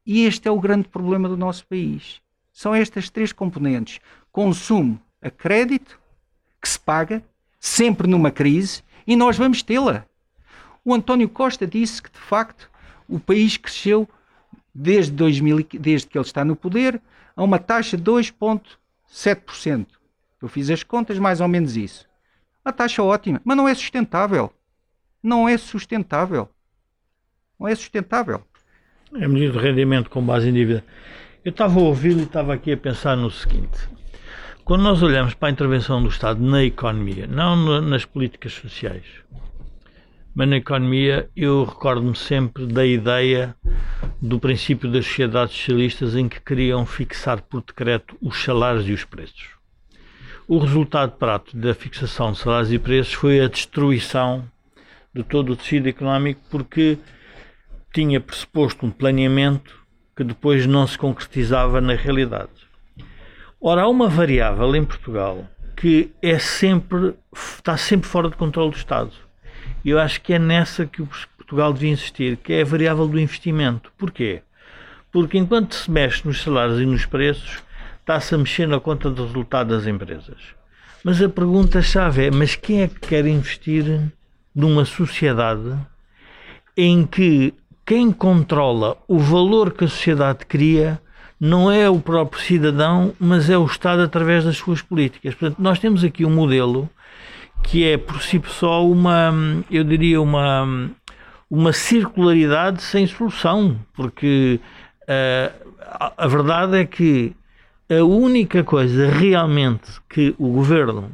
[0.04, 2.20] E este é o grande problema do nosso país.
[2.52, 5.98] São estas três componentes: consumo a crédito,
[6.60, 7.24] que se paga,
[7.58, 10.06] sempre numa crise, e nós vamos tê-la.
[10.84, 12.70] O António Costa disse que, de facto,
[13.08, 14.08] o país cresceu
[14.74, 17.00] desde, 2000, desde que ele está no poder
[17.36, 19.86] a uma taxa de 2,7%.
[20.40, 22.08] Eu fiz as contas, mais ou menos isso.
[22.64, 24.52] Uma taxa ótima, mas não é sustentável.
[25.22, 26.48] Não é sustentável.
[27.58, 28.42] Não é sustentável.
[29.14, 30.84] É medida de rendimento com base em dívida.
[31.44, 33.78] Eu estava a ouvir e estava aqui a pensar no seguinte:
[34.64, 39.04] quando nós olhamos para a intervenção do Estado na economia, não nas políticas sociais,
[40.34, 43.54] mas na economia, eu recordo-me sempre da ideia
[44.20, 49.04] do princípio das sociedades socialistas em que queriam fixar por decreto os salários e os
[49.04, 49.50] preços.
[50.48, 54.44] O resultado prático da fixação de salários e preços foi a destruição
[55.14, 56.98] de todo o tecido económico porque
[57.92, 59.78] tinha pressuposto um planeamento
[60.16, 62.50] que depois não se concretizava na realidade.
[63.60, 68.76] Ora, há uma variável em Portugal que é sempre, está sempre fora de controle do
[68.76, 69.12] Estado.
[69.84, 73.06] E eu acho que é nessa que o Portugal devia insistir, que é a variável
[73.06, 73.92] do investimento.
[73.98, 74.42] Porquê?
[75.10, 77.62] Porque enquanto se mexe nos salários e nos preços,
[78.00, 80.38] está-se a mexer na conta do resultado das empresas.
[81.04, 84.12] Mas a pergunta-chave é: mas quem é que quer investir
[84.54, 85.76] numa sociedade
[86.76, 87.52] em que
[87.84, 91.00] quem controla o valor que a sociedade cria
[91.38, 95.34] não é o próprio cidadão, mas é o Estado através das suas políticas.
[95.34, 96.88] Portanto, nós temos aqui um modelo
[97.62, 99.32] que é por si só uma,
[99.70, 100.90] eu diria, uma,
[101.50, 104.60] uma circularidade sem solução, porque
[105.02, 105.72] uh,
[106.16, 107.34] a, verdade é que
[107.88, 111.10] a única coisa realmente que o governo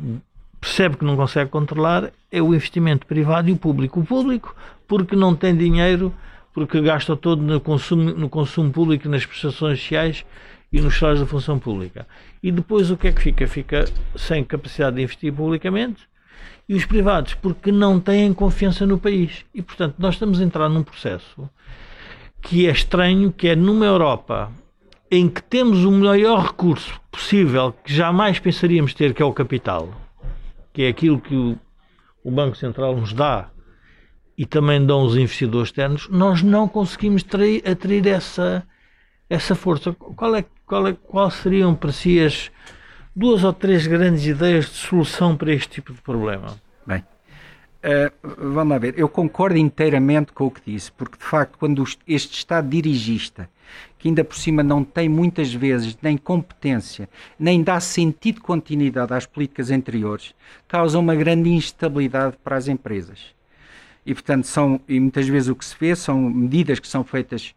[0.60, 4.00] percebe que não consegue controlar é o investimento privado e o público.
[4.00, 4.54] O público,
[4.86, 6.12] porque não tem dinheiro
[6.52, 10.24] porque gasta todo no consumo, no consumo público, nas prestações sociais
[10.72, 12.06] e nos salários da função pública.
[12.42, 13.46] E depois o que é que fica?
[13.46, 13.84] Fica
[14.16, 16.08] sem capacidade de investir publicamente
[16.68, 19.44] e os privados, porque não têm confiança no país.
[19.54, 21.48] E, portanto, nós estamos a entrar num processo
[22.42, 24.52] que é estranho, que é numa Europa
[25.10, 29.88] em que temos o maior recurso possível que jamais pensaríamos ter, que é o capital,
[30.72, 31.58] que é aquilo que o,
[32.22, 33.50] o Banco Central nos dá
[34.36, 38.64] e também dão os investidores externos, nós não conseguimos atrair, atrair essa,
[39.28, 39.92] essa força.
[39.92, 42.52] Qual, é, qual, é, qual seriam para si as
[43.14, 46.60] duas ou três grandes ideias de solução para este tipo de problema?
[46.86, 48.12] Bem, uh,
[48.52, 48.94] vamos lá ver.
[48.98, 53.48] Eu concordo inteiramente com o que disse, porque de facto, quando este Estado dirigista,
[53.98, 59.12] que ainda por cima não tem muitas vezes nem competência, nem dá sentido de continuidade
[59.12, 60.34] às políticas anteriores,
[60.66, 63.38] causa uma grande instabilidade para as empresas
[64.08, 67.54] e portanto são e muitas vezes o que se vê são medidas que são feitas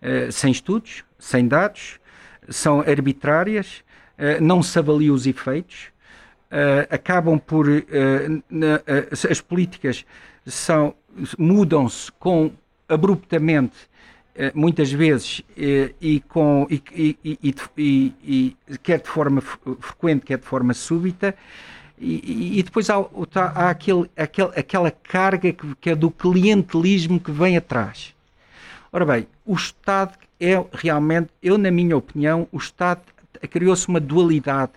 [0.00, 1.98] uh, sem estudos, sem dados,
[2.48, 3.82] são arbitrárias,
[4.40, 5.88] não se avalia os efeitos,
[6.50, 7.66] uh, acabam por
[8.50, 8.80] na,
[9.30, 10.04] as políticas
[10.46, 10.94] são
[11.38, 12.50] mudam-se com
[12.88, 13.76] abruptamente
[14.54, 21.34] muitas vezes e, com e, e, e, quer de forma frequente quer de forma súbita
[22.00, 22.96] e, e, depois há,
[23.34, 28.14] há aquele, aquele, aquela carga que, que, é do clientelismo que vem atrás.
[28.92, 33.02] Ora bem, o Estado é realmente, eu na minha opinião, o Estado
[33.46, 34.72] criou-se uma dualidade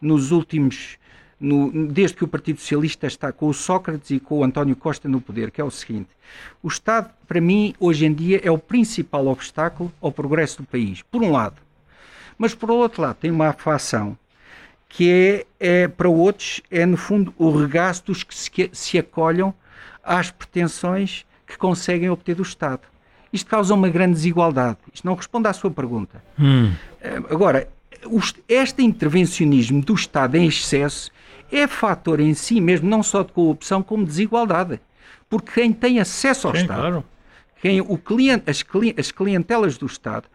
[0.00, 0.98] nos últimos,
[1.38, 5.08] no, desde que o Partido Socialista está com o Sócrates e com o António Costa
[5.08, 6.10] no poder, que é o seguinte:
[6.62, 11.02] o Estado, para mim, hoje em dia, é o principal obstáculo ao progresso do país,
[11.02, 11.56] por um lado.
[12.36, 14.18] Mas por outro lado, tem uma afacção
[14.88, 19.54] que é, é, para outros, é no fundo o regaço dos que se, se acolham
[20.04, 22.82] às pretensões que conseguem obter do Estado.
[23.32, 24.76] Isto causa uma grande desigualdade.
[24.92, 26.22] Isto não responde à sua pergunta.
[26.38, 26.72] Hum.
[27.00, 27.68] Eh, agora,
[28.48, 31.10] este intervencionismo do Estado em excesso
[31.50, 34.80] é fator em si mesmo, não só de corrupção, como de desigualdade.
[35.28, 37.04] Porque quem tem acesso ao Sim, Estado, claro.
[37.60, 38.64] quem, o cliente, as,
[38.98, 40.28] as clientelas do Estado,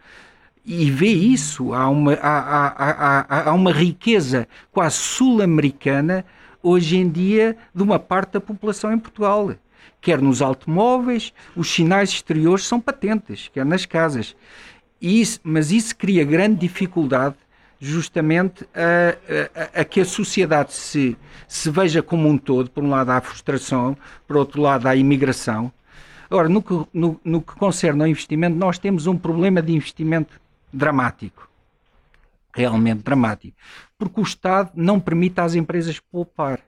[0.64, 1.72] e vê isso.
[1.72, 6.24] Há uma, há, há, há uma riqueza quase sul-americana
[6.62, 9.54] hoje em dia de uma parte da população em Portugal.
[10.00, 14.36] Quer nos automóveis, os sinais exteriores são patentes, quer nas casas.
[15.00, 17.36] Isso, mas isso cria grande dificuldade
[17.80, 21.16] justamente a, a, a, que a sociedade se,
[21.46, 22.70] se veja como um todo.
[22.70, 25.72] Por um lado há a frustração, por outro lado há a imigração,
[26.30, 30.38] Agora, no que, no, no que concerne ao investimento, nós temos um problema de investimento
[30.72, 31.48] dramático.
[32.52, 33.56] Realmente dramático.
[33.96, 36.60] Porque o Estado não permite às empresas poupar.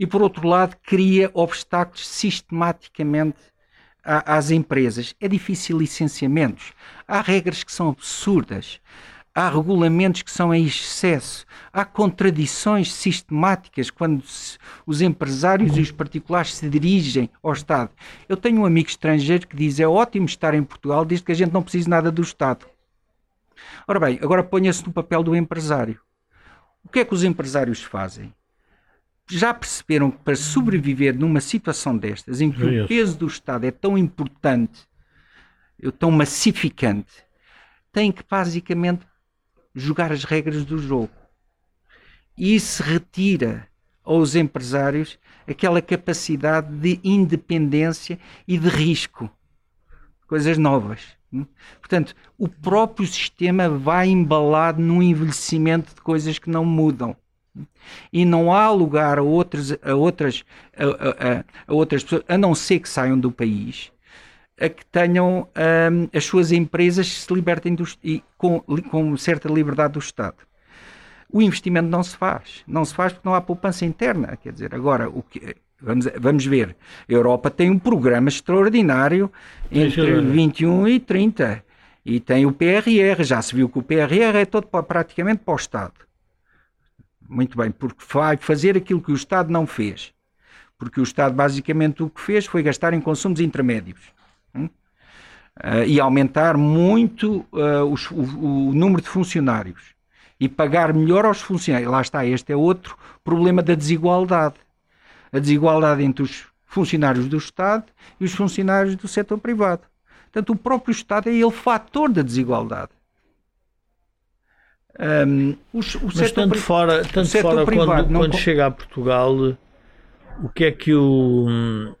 [0.00, 3.38] E, por outro lado, cria obstáculos sistematicamente
[4.02, 5.14] às empresas.
[5.20, 6.72] É difícil licenciamentos.
[7.06, 8.80] Há regras que são absurdas
[9.34, 14.22] há regulamentos que são em excesso, há contradições sistemáticas quando
[14.86, 17.90] os empresários e os particulares se dirigem ao Estado.
[18.28, 21.34] Eu tenho um amigo estrangeiro que diz é ótimo estar em Portugal desde que a
[21.34, 22.66] gente não precise nada do Estado.
[23.88, 26.00] Ora bem, agora ponha-se no papel do empresário.
[26.84, 28.32] O que é que os empresários fazem?
[29.28, 33.70] Já perceberam que para sobreviver numa situação destas, em que o peso do Estado é
[33.70, 34.86] tão importante,
[35.98, 37.24] tão massificante,
[37.90, 39.06] têm que basicamente
[39.74, 41.10] jogar as regras do jogo.
[42.36, 43.68] E isso retira
[44.04, 45.18] aos empresários
[45.48, 49.30] aquela capacidade de independência e de risco.
[50.26, 51.00] Coisas novas.
[51.32, 51.46] Hum?
[51.80, 57.16] Portanto, o próprio sistema vai embalado num envelhecimento de coisas que não mudam.
[58.12, 60.44] E não há lugar a outras, a outras,
[60.76, 63.92] a, a, a outras pessoas, a não ser que saiam do país,
[64.60, 69.94] a que tenham um, as suas empresas se libertem do, e com, com certa liberdade
[69.94, 70.36] do Estado.
[71.30, 72.62] O investimento não se faz.
[72.66, 74.36] Não se faz porque não há poupança interna.
[74.36, 76.76] Quer dizer, agora, o que, vamos, vamos ver.
[77.08, 79.32] A Europa tem um programa extraordinário
[79.70, 81.64] entre 21 e 30.
[82.04, 83.24] E tem o PRR.
[83.24, 85.94] Já se viu que o PRR é todo praticamente para o Estado.
[87.28, 90.12] Muito bem, porque vai fazer aquilo que o Estado não fez.
[90.78, 94.13] Porque o Estado basicamente o que fez foi gastar em consumos intermédios.
[95.62, 99.94] Uh, e aumentar muito uh, os, o, o, número de funcionários
[100.40, 101.88] e pagar melhor aos funcionários.
[101.88, 104.56] Lá está, este é outro problema da desigualdade.
[105.32, 107.84] A desigualdade entre os funcionários do Estado
[108.20, 109.82] e os funcionários do setor privado.
[110.24, 112.90] Portanto, o próprio Estado é ele fator da desigualdade.
[114.98, 119.56] Um, o, o Mas tanto fora, tanto fora quando, quando chega a Portugal,
[120.42, 121.94] o que é que o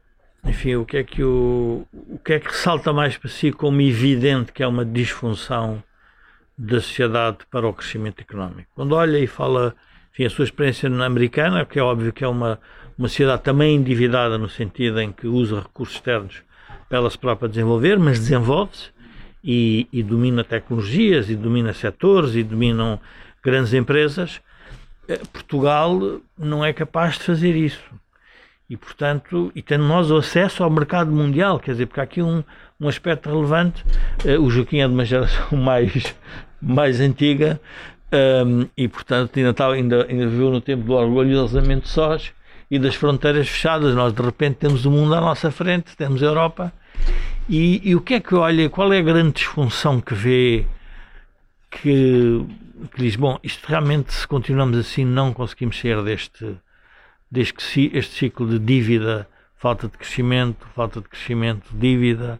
[0.46, 3.80] enfim, o que é que o, o que é que ressalta mais para si como
[3.80, 5.82] evidente que é uma disfunção
[6.56, 8.68] da sociedade para o crescimento económico?
[8.74, 9.74] Quando olha e fala,
[10.12, 12.60] enfim, a sua experiência americana, que é óbvio que é uma,
[12.98, 16.42] uma sociedade também endividada no sentido em que usa recursos externos
[16.88, 18.90] para ela se própria desenvolver, mas desenvolve-se
[19.42, 23.00] e, e domina tecnologias e domina setores e dominam
[23.42, 24.40] grandes empresas.
[25.08, 27.82] Eh, Portugal não é capaz de fazer isso
[28.68, 32.22] e, portanto, e tendo nós o acesso ao mercado mundial, quer dizer, porque há aqui
[32.22, 32.42] um,
[32.80, 33.84] um aspecto relevante,
[34.24, 36.14] uh, o Joaquim é de uma geração mais,
[36.60, 37.60] mais antiga
[38.12, 42.32] um, ehm, e, portanto, ainda, está, ainda, ainda viveu no tempo do orgulhosamente sós
[42.70, 43.94] e das fronteiras fechadas.
[43.94, 46.72] Nós, de repente, temos o mundo à nossa frente, temos a Europa.
[47.48, 50.64] E, e o que é que olha, qual é a grande disfunção que vê
[51.70, 52.44] que,
[52.92, 56.56] que diz, bom, isto realmente, se continuamos assim, não conseguimos sair deste
[57.34, 62.38] desde que este ciclo de dívida, falta de crescimento, falta de crescimento, dívida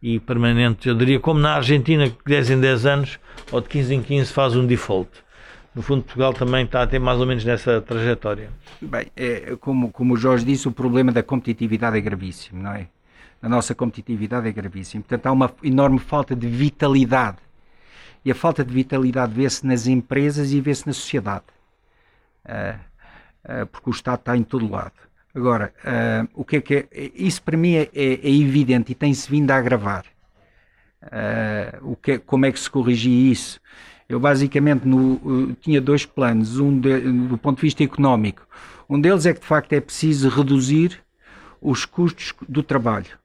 [0.00, 3.18] e permanente, eu diria como na Argentina, que de 10 em 10 anos
[3.50, 5.10] ou de 15 em 15 faz um default.
[5.74, 8.50] No fundo, Portugal também está a ter mais ou menos nessa trajetória.
[8.80, 12.86] Bem, é, como, como o Jorge disse, o problema da competitividade é gravíssimo, não é?
[13.42, 15.02] A nossa competitividade é gravíssima.
[15.02, 17.38] Portanto, há uma enorme falta de vitalidade.
[18.24, 21.44] E a falta de vitalidade vê-se nas empresas e vê-se na sociedade.
[22.44, 22.78] Uh,
[23.70, 24.92] porque o Estado está em todo lado.
[25.36, 27.10] Agora, uh, o que é que é?
[27.14, 30.04] Isso para mim é, é, é evidente e tem-se vindo a agravar.
[31.02, 33.60] Uh, o que, é, como é que se corrigia isso?
[34.08, 38.46] Eu basicamente no, tinha dois planos, um de, do ponto de vista económico.
[38.88, 41.02] Um deles é que de facto é preciso reduzir
[41.60, 43.18] os custos do trabalho.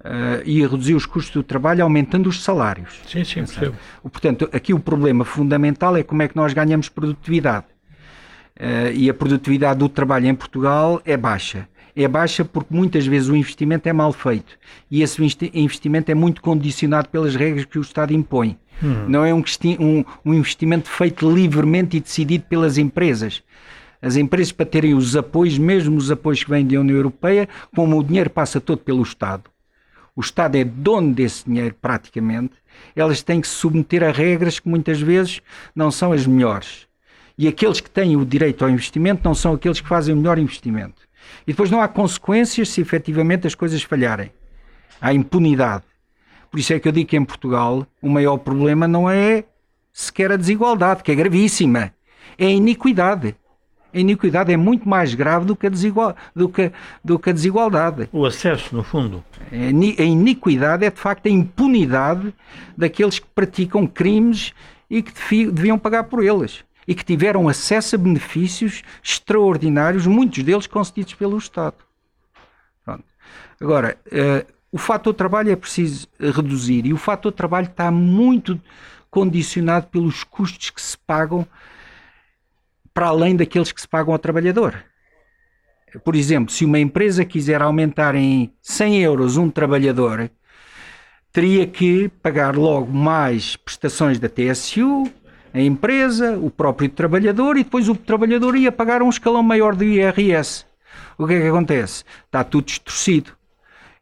[0.00, 3.00] Uh, e reduzir os custos do trabalho aumentando os salários.
[3.06, 3.76] Sim, sim, percebo.
[4.02, 7.66] Portanto, aqui o problema fundamental é como é que nós ganhamos produtividade.
[8.58, 11.68] Uh, e a produtividade do trabalho em Portugal é baixa.
[11.94, 14.58] É baixa porque muitas vezes o investimento é mal feito
[14.90, 15.22] e esse
[15.54, 18.58] investimento é muito condicionado pelas regras que o Estado impõe.
[18.82, 19.06] Hum.
[19.08, 19.42] Não é um,
[19.78, 23.42] um, um investimento feito livremente e decidido pelas empresas.
[24.00, 27.98] As empresas, para terem os apoios, mesmo os apoios que vêm da União Europeia, como
[27.98, 29.44] o dinheiro passa todo pelo Estado,
[30.14, 32.54] o Estado é dono desse dinheiro praticamente,
[32.94, 35.40] elas têm que se submeter a regras que muitas vezes
[35.74, 36.86] não são as melhores
[37.38, 40.38] e aqueles que têm o direito ao investimento não são aqueles que fazem o melhor
[40.38, 41.02] investimento.
[41.46, 44.32] E depois não há consequências se efetivamente as coisas falharem.
[45.00, 45.84] Há impunidade.
[46.50, 49.44] Por isso é que eu digo que em Portugal o maior problema não é
[49.92, 51.92] sequer a desigualdade, que é gravíssima.
[52.38, 53.34] É a iniquidade.
[53.92, 56.70] A iniquidade é muito mais grave do que a, desigual, do que,
[57.04, 58.08] do que a desigualdade.
[58.12, 59.24] O acesso, no fundo.
[59.50, 62.34] A iniquidade é, de facto, a impunidade
[62.76, 64.52] daqueles que praticam crimes
[64.88, 66.64] e que deviam pagar por eles.
[66.86, 71.76] E que tiveram acesso a benefícios extraordinários, muitos deles concedidos pelo Estado.
[72.84, 73.04] Pronto.
[73.60, 78.60] Agora, uh, o fator trabalho é preciso reduzir e o fator trabalho está muito
[79.10, 81.46] condicionado pelos custos que se pagam
[82.92, 84.84] para além daqueles que se pagam ao trabalhador.
[86.04, 90.30] Por exemplo, se uma empresa quiser aumentar em 100 euros um trabalhador,
[91.32, 95.10] teria que pagar logo mais prestações da TSU,
[95.58, 99.84] a empresa, o próprio trabalhador e depois o trabalhador ia pagar um escalão maior do
[99.84, 100.64] IRS.
[101.16, 102.04] O que é que acontece?
[102.24, 103.32] Está tudo distorcido.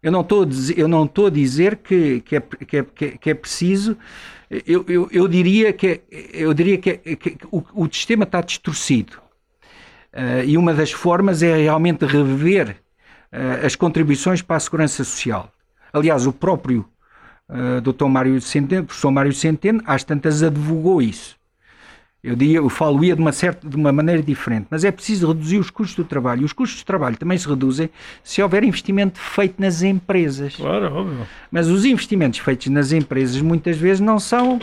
[0.03, 2.85] Eu não estou a dizer, eu não estou a dizer que, que, é, que, é,
[3.19, 3.97] que é preciso
[4.67, 6.03] eu, eu, eu diria que,
[6.33, 9.15] eu diria que, que o, o, sistema está distorcido.
[10.13, 12.77] Uh, e uma das formas é realmente rever
[13.33, 15.51] uh, as contribuições para a segurança social.
[15.93, 16.89] Aliás, o próprio
[17.49, 18.05] uh, Dr.
[18.07, 21.37] Mário Centeno, professor Mário Centeno, às tantas advogou isso.
[22.25, 25.59] Eu, diria, eu falo-ia de uma, certa, de uma maneira diferente, mas é preciso reduzir
[25.59, 26.41] os custos do trabalho.
[26.41, 27.91] E os custos do trabalho também se reduzem
[28.23, 30.57] se houver investimento feito nas empresas.
[30.57, 31.27] Claro, óbvio.
[31.51, 34.59] Mas os investimentos feitos nas empresas muitas vezes não são.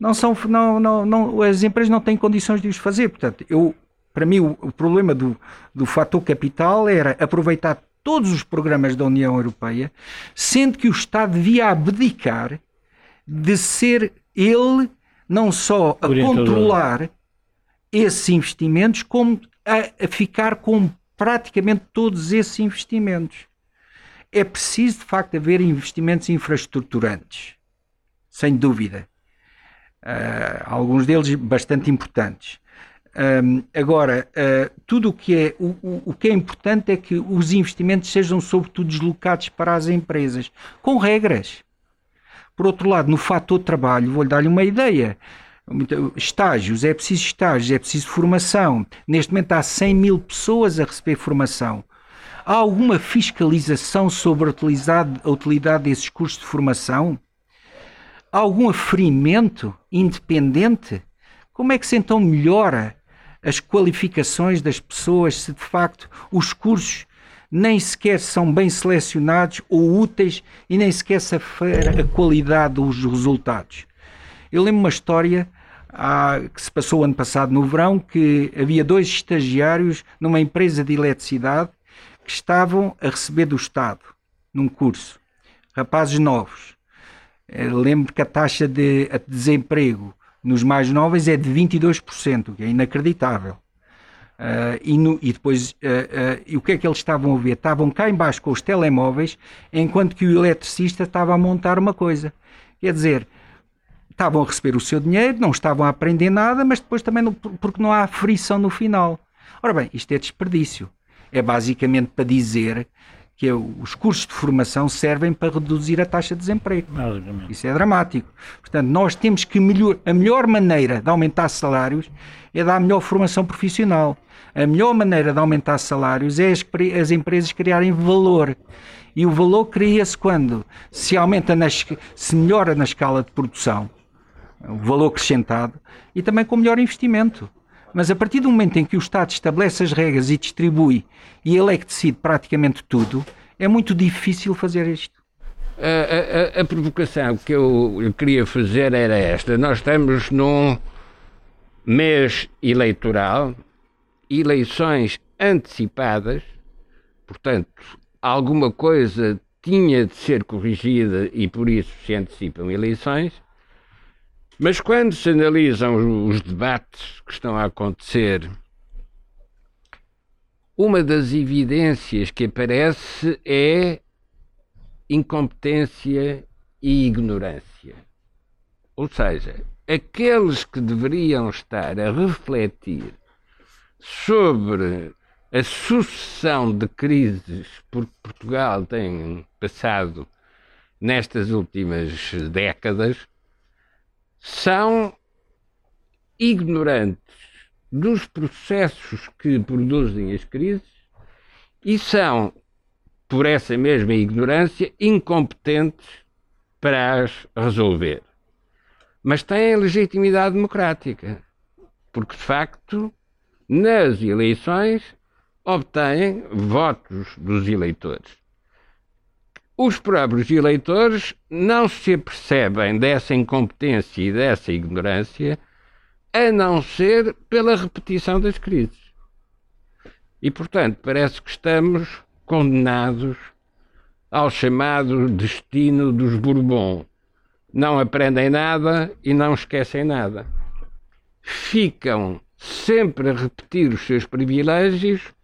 [0.00, 3.08] Não são não, não, não, as empresas não têm condições de os fazer.
[3.08, 3.72] Portanto, eu,
[4.12, 5.36] para mim, o, o problema do,
[5.72, 9.92] do fator capital era aproveitar todos os programas da União Europeia,
[10.34, 12.58] sendo que o Estado devia abdicar
[13.26, 14.90] de ser ele
[15.28, 17.10] não só a controlar
[17.90, 23.46] esses investimentos, como a, a ficar com praticamente todos esses investimentos.
[24.30, 27.54] É preciso, de facto, haver investimentos infraestruturantes,
[28.28, 29.08] sem dúvida.
[30.02, 32.60] Uh, alguns deles bastante importantes.
[33.16, 37.14] Um, agora, uh, tudo o que, é, o, o, o, que é importante é que
[37.14, 40.52] os investimentos sejam, sobretudo, deslocados para as empresas,
[40.82, 41.64] com regras.
[42.56, 45.18] Por outro lado, no fator trabalho, vou-lhe dar-lhe uma ideia.
[46.16, 48.86] Estágios, é preciso estágios, é preciso formação.
[49.06, 51.84] Neste momento há 100 mil pessoas a receber formação.
[52.46, 57.18] Há alguma fiscalização sobre a utilidade, desses cursos de formação?
[58.32, 61.02] Há algum aferimento independente?
[61.52, 62.96] Como é que se então melhora
[63.42, 67.06] as qualificações das pessoas se de facto os cursos
[67.50, 73.04] nem sequer são bem selecionados ou úteis e nem sequer se afere a qualidade dos
[73.04, 73.86] resultados.
[74.50, 75.48] Eu lembro uma história
[76.52, 81.70] que se passou ano passado no verão que havia dois estagiários numa empresa de eletricidade
[82.24, 84.00] que estavam a receber do Estado
[84.52, 85.18] num curso,
[85.74, 86.74] rapazes novos.
[87.48, 92.68] Eu lembro que a taxa de desemprego nos mais novos é de 22%, que é
[92.68, 93.56] inacreditável.
[94.38, 97.38] Uh, e, no, e, depois, uh, uh, e o que é que eles estavam a
[97.38, 97.52] ver?
[97.52, 99.38] Estavam cá embaixo com os telemóveis,
[99.72, 102.32] enquanto que o eletricista estava a montar uma coisa.
[102.78, 103.26] Quer dizer,
[104.10, 107.32] estavam a receber o seu dinheiro, não estavam a aprender nada, mas depois também não,
[107.32, 109.18] porque não há frição no final.
[109.62, 110.88] Ora bem, isto é desperdício.
[111.32, 112.86] É basicamente para dizer
[113.36, 116.88] que é, os cursos de formação servem para reduzir a taxa de desemprego.
[117.50, 118.28] Isso é dramático.
[118.60, 122.10] Portanto, nós temos que melhor, a melhor maneira de aumentar salários
[122.54, 124.16] é dar melhor formação profissional.
[124.54, 126.64] A melhor maneira de aumentar salários é as,
[126.98, 128.56] as empresas criarem valor.
[129.14, 133.90] E o valor cria-se quando se aumenta, nas, se melhora na escala de produção,
[134.66, 135.74] o valor acrescentado,
[136.14, 137.50] e também com melhor investimento.
[137.96, 141.02] Mas a partir do momento em que o Estado estabelece as regras e distribui,
[141.42, 143.24] e ele é que decide praticamente tudo,
[143.58, 145.18] é muito difícil fazer isto.
[145.78, 149.56] A, a, a provocação que eu, queria fazer era esta.
[149.56, 150.76] Nós estamos num
[151.86, 153.54] mês eleitoral
[154.28, 156.42] eleições antecipadas,
[157.26, 157.82] portanto,
[158.20, 163.32] alguma coisa tinha de ser corrigida e por isso se antecipam eleições.
[164.58, 168.50] Mas quando se analisam os debates que estão a acontecer,
[170.74, 174.00] uma das evidências que aparece é
[175.10, 176.42] incompetência
[176.80, 177.94] e ignorância.
[178.96, 183.12] Ou seja, aqueles que deveriam estar a refletir
[184.00, 185.14] sobre
[185.52, 190.26] a sucessão de crises por que Portugal tem passado
[190.98, 193.28] nestas últimas décadas
[194.46, 195.12] são
[196.38, 197.34] ignorantes
[197.90, 200.88] dos processos que produzem as crises
[201.84, 202.52] e são,
[203.28, 206.06] por essa mesma ignorância, incompetentes
[206.80, 208.22] para as resolver.
[209.20, 211.42] Mas têm legitimidade democrática,
[212.12, 213.12] porque de facto
[213.68, 215.02] nas eleições,
[215.64, 218.45] obtêm votos dos eleitores.
[219.78, 225.58] Os próprios eleitores não se apercebem dessa incompetência e dessa ignorância
[226.32, 229.12] a não ser pela repetição das crises.
[230.40, 233.36] E, portanto, parece que estamos condenados
[234.30, 237.04] ao chamado destino dos Bourbon.
[237.72, 240.46] Não aprendem nada e não esquecem nada.
[241.42, 245.35] Ficam sempre a repetir os seus privilégios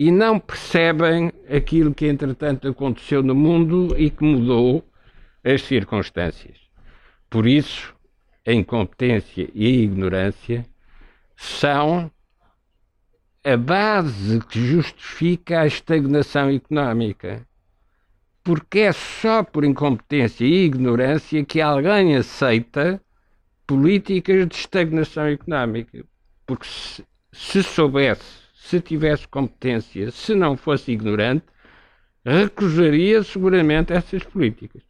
[0.00, 4.82] e não percebem aquilo que entretanto aconteceu no mundo e que mudou
[5.44, 6.56] as circunstâncias.
[7.28, 7.94] Por isso,
[8.46, 10.66] a incompetência e a ignorância
[11.36, 12.10] são
[13.44, 17.46] a base que justifica a estagnação económica.
[18.42, 23.02] Porque é só por incompetência e ignorância que alguém aceita
[23.66, 26.02] políticas de estagnação económica.
[26.46, 31.46] Porque se, se soubesse, se tivesse competência, se não fosse ignorante,
[32.24, 34.82] recusaria seguramente essas políticas.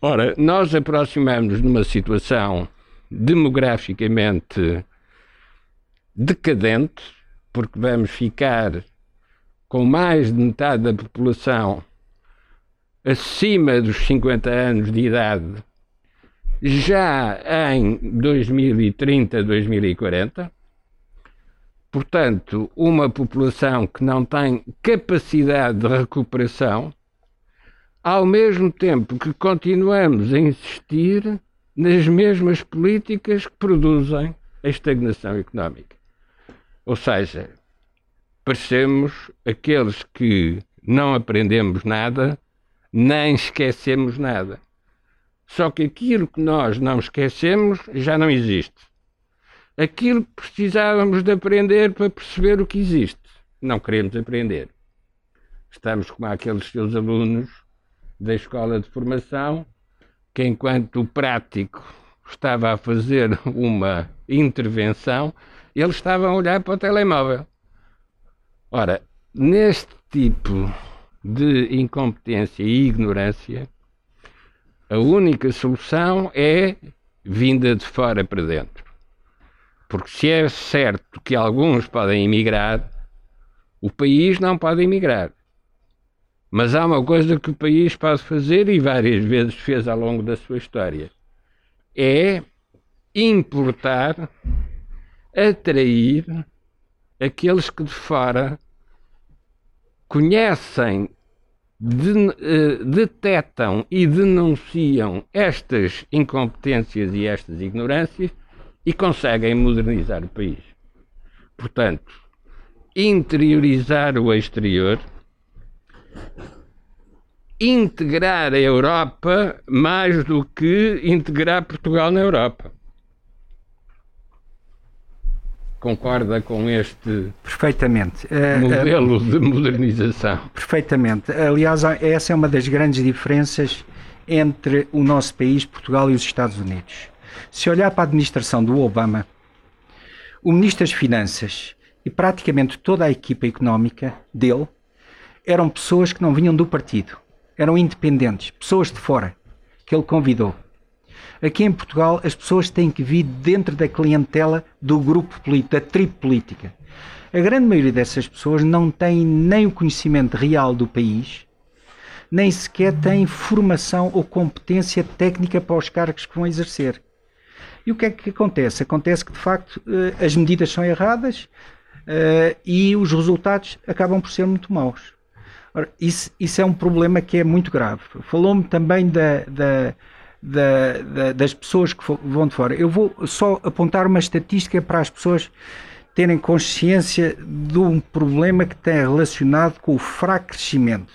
[0.00, 2.68] Ora, nós aproximamos numa situação
[3.10, 4.84] demograficamente
[6.14, 7.02] decadente,
[7.52, 8.84] porque vamos ficar
[9.66, 11.82] com mais de metade da população
[13.02, 15.64] acima dos 50 anos de idade
[16.62, 17.40] já
[17.74, 20.55] em 2030, 2040.
[21.96, 26.92] Portanto, uma população que não tem capacidade de recuperação,
[28.04, 31.40] ao mesmo tempo que continuamos a insistir
[31.74, 35.96] nas mesmas políticas que produzem a estagnação económica.
[36.84, 37.48] Ou seja,
[38.44, 42.38] parecemos aqueles que não aprendemos nada,
[42.92, 44.60] nem esquecemos nada.
[45.46, 48.84] Só que aquilo que nós não esquecemos já não existe.
[49.76, 53.20] Aquilo que precisávamos de aprender para perceber o que existe,
[53.60, 54.70] não queremos aprender.
[55.70, 57.50] Estamos como aqueles seus alunos
[58.18, 59.66] da escola de formação
[60.32, 61.84] que, enquanto o prático
[62.26, 65.34] estava a fazer uma intervenção,
[65.74, 67.46] eles estavam a olhar para o telemóvel.
[68.70, 69.02] Ora,
[69.34, 70.72] neste tipo
[71.22, 73.68] de incompetência e ignorância,
[74.88, 76.76] a única solução é
[77.22, 78.85] vinda de fora para dentro.
[79.88, 82.90] Porque se é certo que alguns podem emigrar,
[83.80, 85.32] o país não pode emigrar.
[86.50, 90.22] Mas há uma coisa que o país pode fazer e várias vezes fez ao longo
[90.22, 91.10] da sua história:
[91.94, 92.42] é
[93.14, 94.28] importar,
[95.34, 96.24] atrair
[97.20, 98.58] aqueles que de fora
[100.08, 101.10] conhecem
[101.78, 108.30] de, uh, detectam e denunciam estas incompetências e estas ignorâncias
[108.86, 110.60] e conseguem modernizar o país.
[111.56, 112.12] Portanto,
[112.94, 115.00] interiorizar o exterior,
[117.60, 122.72] integrar a Europa mais do que integrar Portugal na Europa.
[125.78, 130.40] concorda com este perfeitamente eh, modelo uh, de modernização.
[130.52, 131.30] Perfeitamente.
[131.30, 133.84] Aliás, essa é uma das grandes diferenças
[134.26, 137.08] entre o nosso país, Portugal e os Estados Unidos.
[137.50, 139.26] Se olhar para a administração do Obama,
[140.42, 141.74] o ministro das Finanças
[142.04, 144.68] e praticamente toda a equipa económica dele
[145.44, 147.16] eram pessoas que não vinham do partido,
[147.56, 149.34] eram independentes, pessoas de fora,
[149.84, 150.54] que ele convidou.
[151.42, 155.80] Aqui em Portugal, as pessoas têm que vir dentro da clientela do grupo político, da
[155.80, 156.74] tribo política.
[157.32, 161.46] A grande maioria dessas pessoas não tem nem o conhecimento real do país,
[162.30, 167.02] nem sequer tem formação ou competência técnica para os cargos que vão exercer.
[167.86, 168.82] E o que é que acontece?
[168.82, 171.48] Acontece que, de facto, eh, as medidas são erradas
[172.06, 175.14] eh, e os resultados acabam por ser muito maus.
[175.72, 178.02] Ora, isso, isso é um problema que é muito grave.
[178.22, 179.94] Falou-me também da, da
[180.42, 182.74] da, da, das pessoas que vão de fora.
[182.74, 185.50] Eu vou só apontar uma estatística para as pessoas
[186.14, 191.12] terem consciência de um problema que tem relacionado com o fraco crescimento.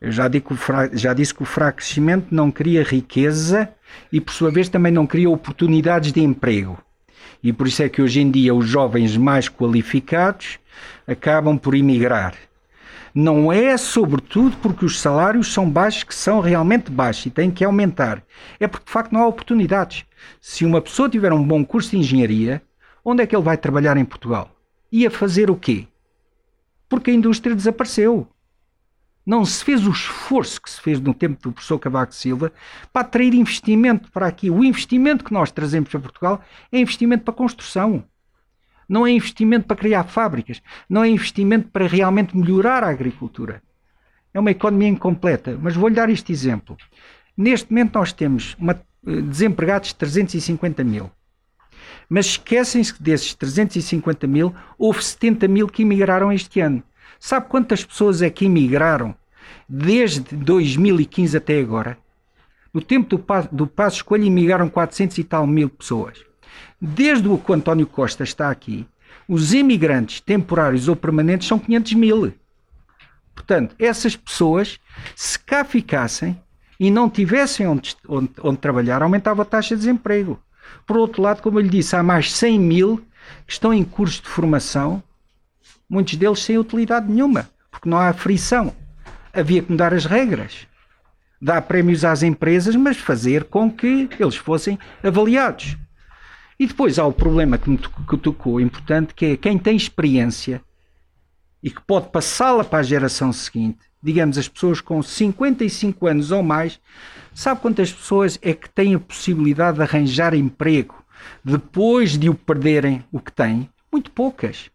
[0.00, 0.56] Eu já, digo,
[0.92, 3.68] já disse que o fraco crescimento não cria riqueza
[4.12, 6.78] e, por sua vez, também não cria oportunidades de emprego.
[7.42, 10.58] E por isso é que hoje em dia os jovens mais qualificados
[11.06, 12.34] acabam por emigrar
[13.14, 17.64] não é sobretudo porque os salários são baixos que são realmente baixos e têm que
[17.64, 18.22] aumentar.
[18.58, 20.04] É porque de facto não há oportunidades.
[20.40, 22.62] Se uma pessoa tiver um bom curso de engenharia,
[23.04, 24.50] onde é que ele vai trabalhar em Portugal?
[24.92, 25.86] E a fazer o quê?
[26.88, 28.28] Porque a indústria desapareceu.
[29.24, 32.52] Não se fez o esforço que se fez no tempo do professor Cavaco Silva
[32.92, 34.50] para atrair investimento para aqui.
[34.50, 36.42] O investimento que nós trazemos para Portugal
[36.72, 38.04] é investimento para construção.
[38.88, 43.62] não é investimento para criar fábricas, não é investimento para realmente melhorar a agricultura.
[44.32, 45.58] É uma economia incompleta.
[45.60, 46.76] Mas vou-lhe dar este exemplo.
[47.36, 48.72] Neste momento nós temos uma,
[49.06, 51.10] eh, desempregados de 350 mil.
[52.08, 56.82] Mas esquecem-se que desses 350 mil, houve 70 mil que emigraram este ano.
[57.20, 59.14] Sabe quantas pessoas é que emigraram
[59.68, 61.98] desde 2015 até agora?
[62.72, 66.24] No tempo do, do Passo Escolha emigraram 400 e tal mil pessoas.
[66.80, 68.86] Desde o que o António Costa está aqui,
[69.28, 72.32] os imigrantes temporários ou permanentes são 500 mil.
[73.34, 74.80] Portanto, essas pessoas,
[75.14, 76.40] se cá ficassem
[76.78, 80.40] e não tivessem onde, onde, onde trabalhar, aumentava a taxa de desemprego.
[80.86, 83.04] Por outro lado, como eu lhe disse, há mais 100 mil
[83.46, 85.02] que estão em curso de formação,
[85.88, 88.74] muitos deles sem utilidade nenhuma, porque não há frição.
[89.32, 90.66] Havia que mudar as regras.
[91.40, 95.76] Dar prémios às empresas, mas fazer com que eles fossem avaliados.
[96.58, 100.62] E depois há o problema que me tocou importante, que é quem tem experiência
[101.62, 106.42] e que pode passá-la para a geração seguinte, digamos as pessoas com 55 anos ou
[106.42, 106.80] mais,
[107.34, 111.02] sabe quantas pessoas é que têm a possibilidade de arranjar emprego
[111.44, 113.68] depois de o perderem o que têm?
[113.90, 114.70] Muito poucas.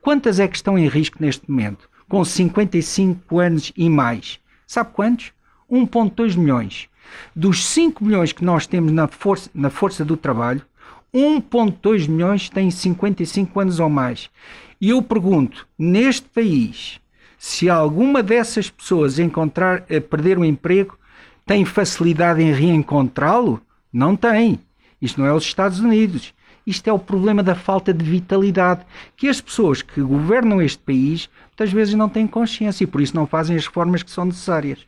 [0.00, 1.88] Quantas é que estão em risco neste momento?
[2.08, 4.40] Com 55 anos e mais.
[4.66, 5.32] Sabe quantos?
[5.70, 6.88] 1,2 milhões.
[7.36, 10.62] Dos 5 milhões que nós temos na força, na força do trabalho,
[11.14, 14.30] 1,2 milhões têm 55 anos ou mais.
[14.80, 16.98] E eu pergunto, neste país,
[17.38, 20.98] se alguma dessas pessoas encontrar, a perder o emprego,
[21.44, 23.60] tem facilidade em reencontrá-lo?
[23.92, 24.60] Não tem.
[25.02, 26.32] Isto não é os Estados Unidos.
[26.66, 28.82] Isto é o problema da falta de vitalidade,
[29.16, 33.14] que as pessoas que governam este país muitas vezes não têm consciência e por isso
[33.14, 34.86] não fazem as reformas que são necessárias.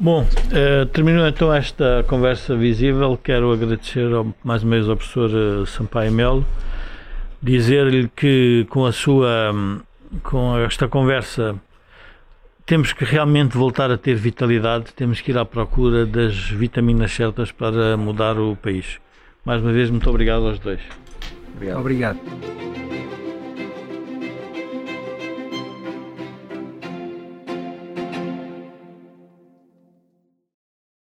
[0.00, 3.18] Bom, uh, terminou então esta conversa visível.
[3.22, 6.46] Quero agradecer ao, mais uma vez ao professor uh, Sampaio Melo,
[7.42, 9.52] dizer-lhe que com a sua,
[10.22, 11.56] com esta conversa,
[12.64, 17.50] temos que realmente voltar a ter vitalidade, temos que ir à procura das vitaminas certas
[17.50, 19.00] para mudar o país.
[19.44, 20.80] Mais uma vez, muito obrigado aos dois.
[21.54, 21.80] Obrigado.
[21.80, 22.18] obrigado.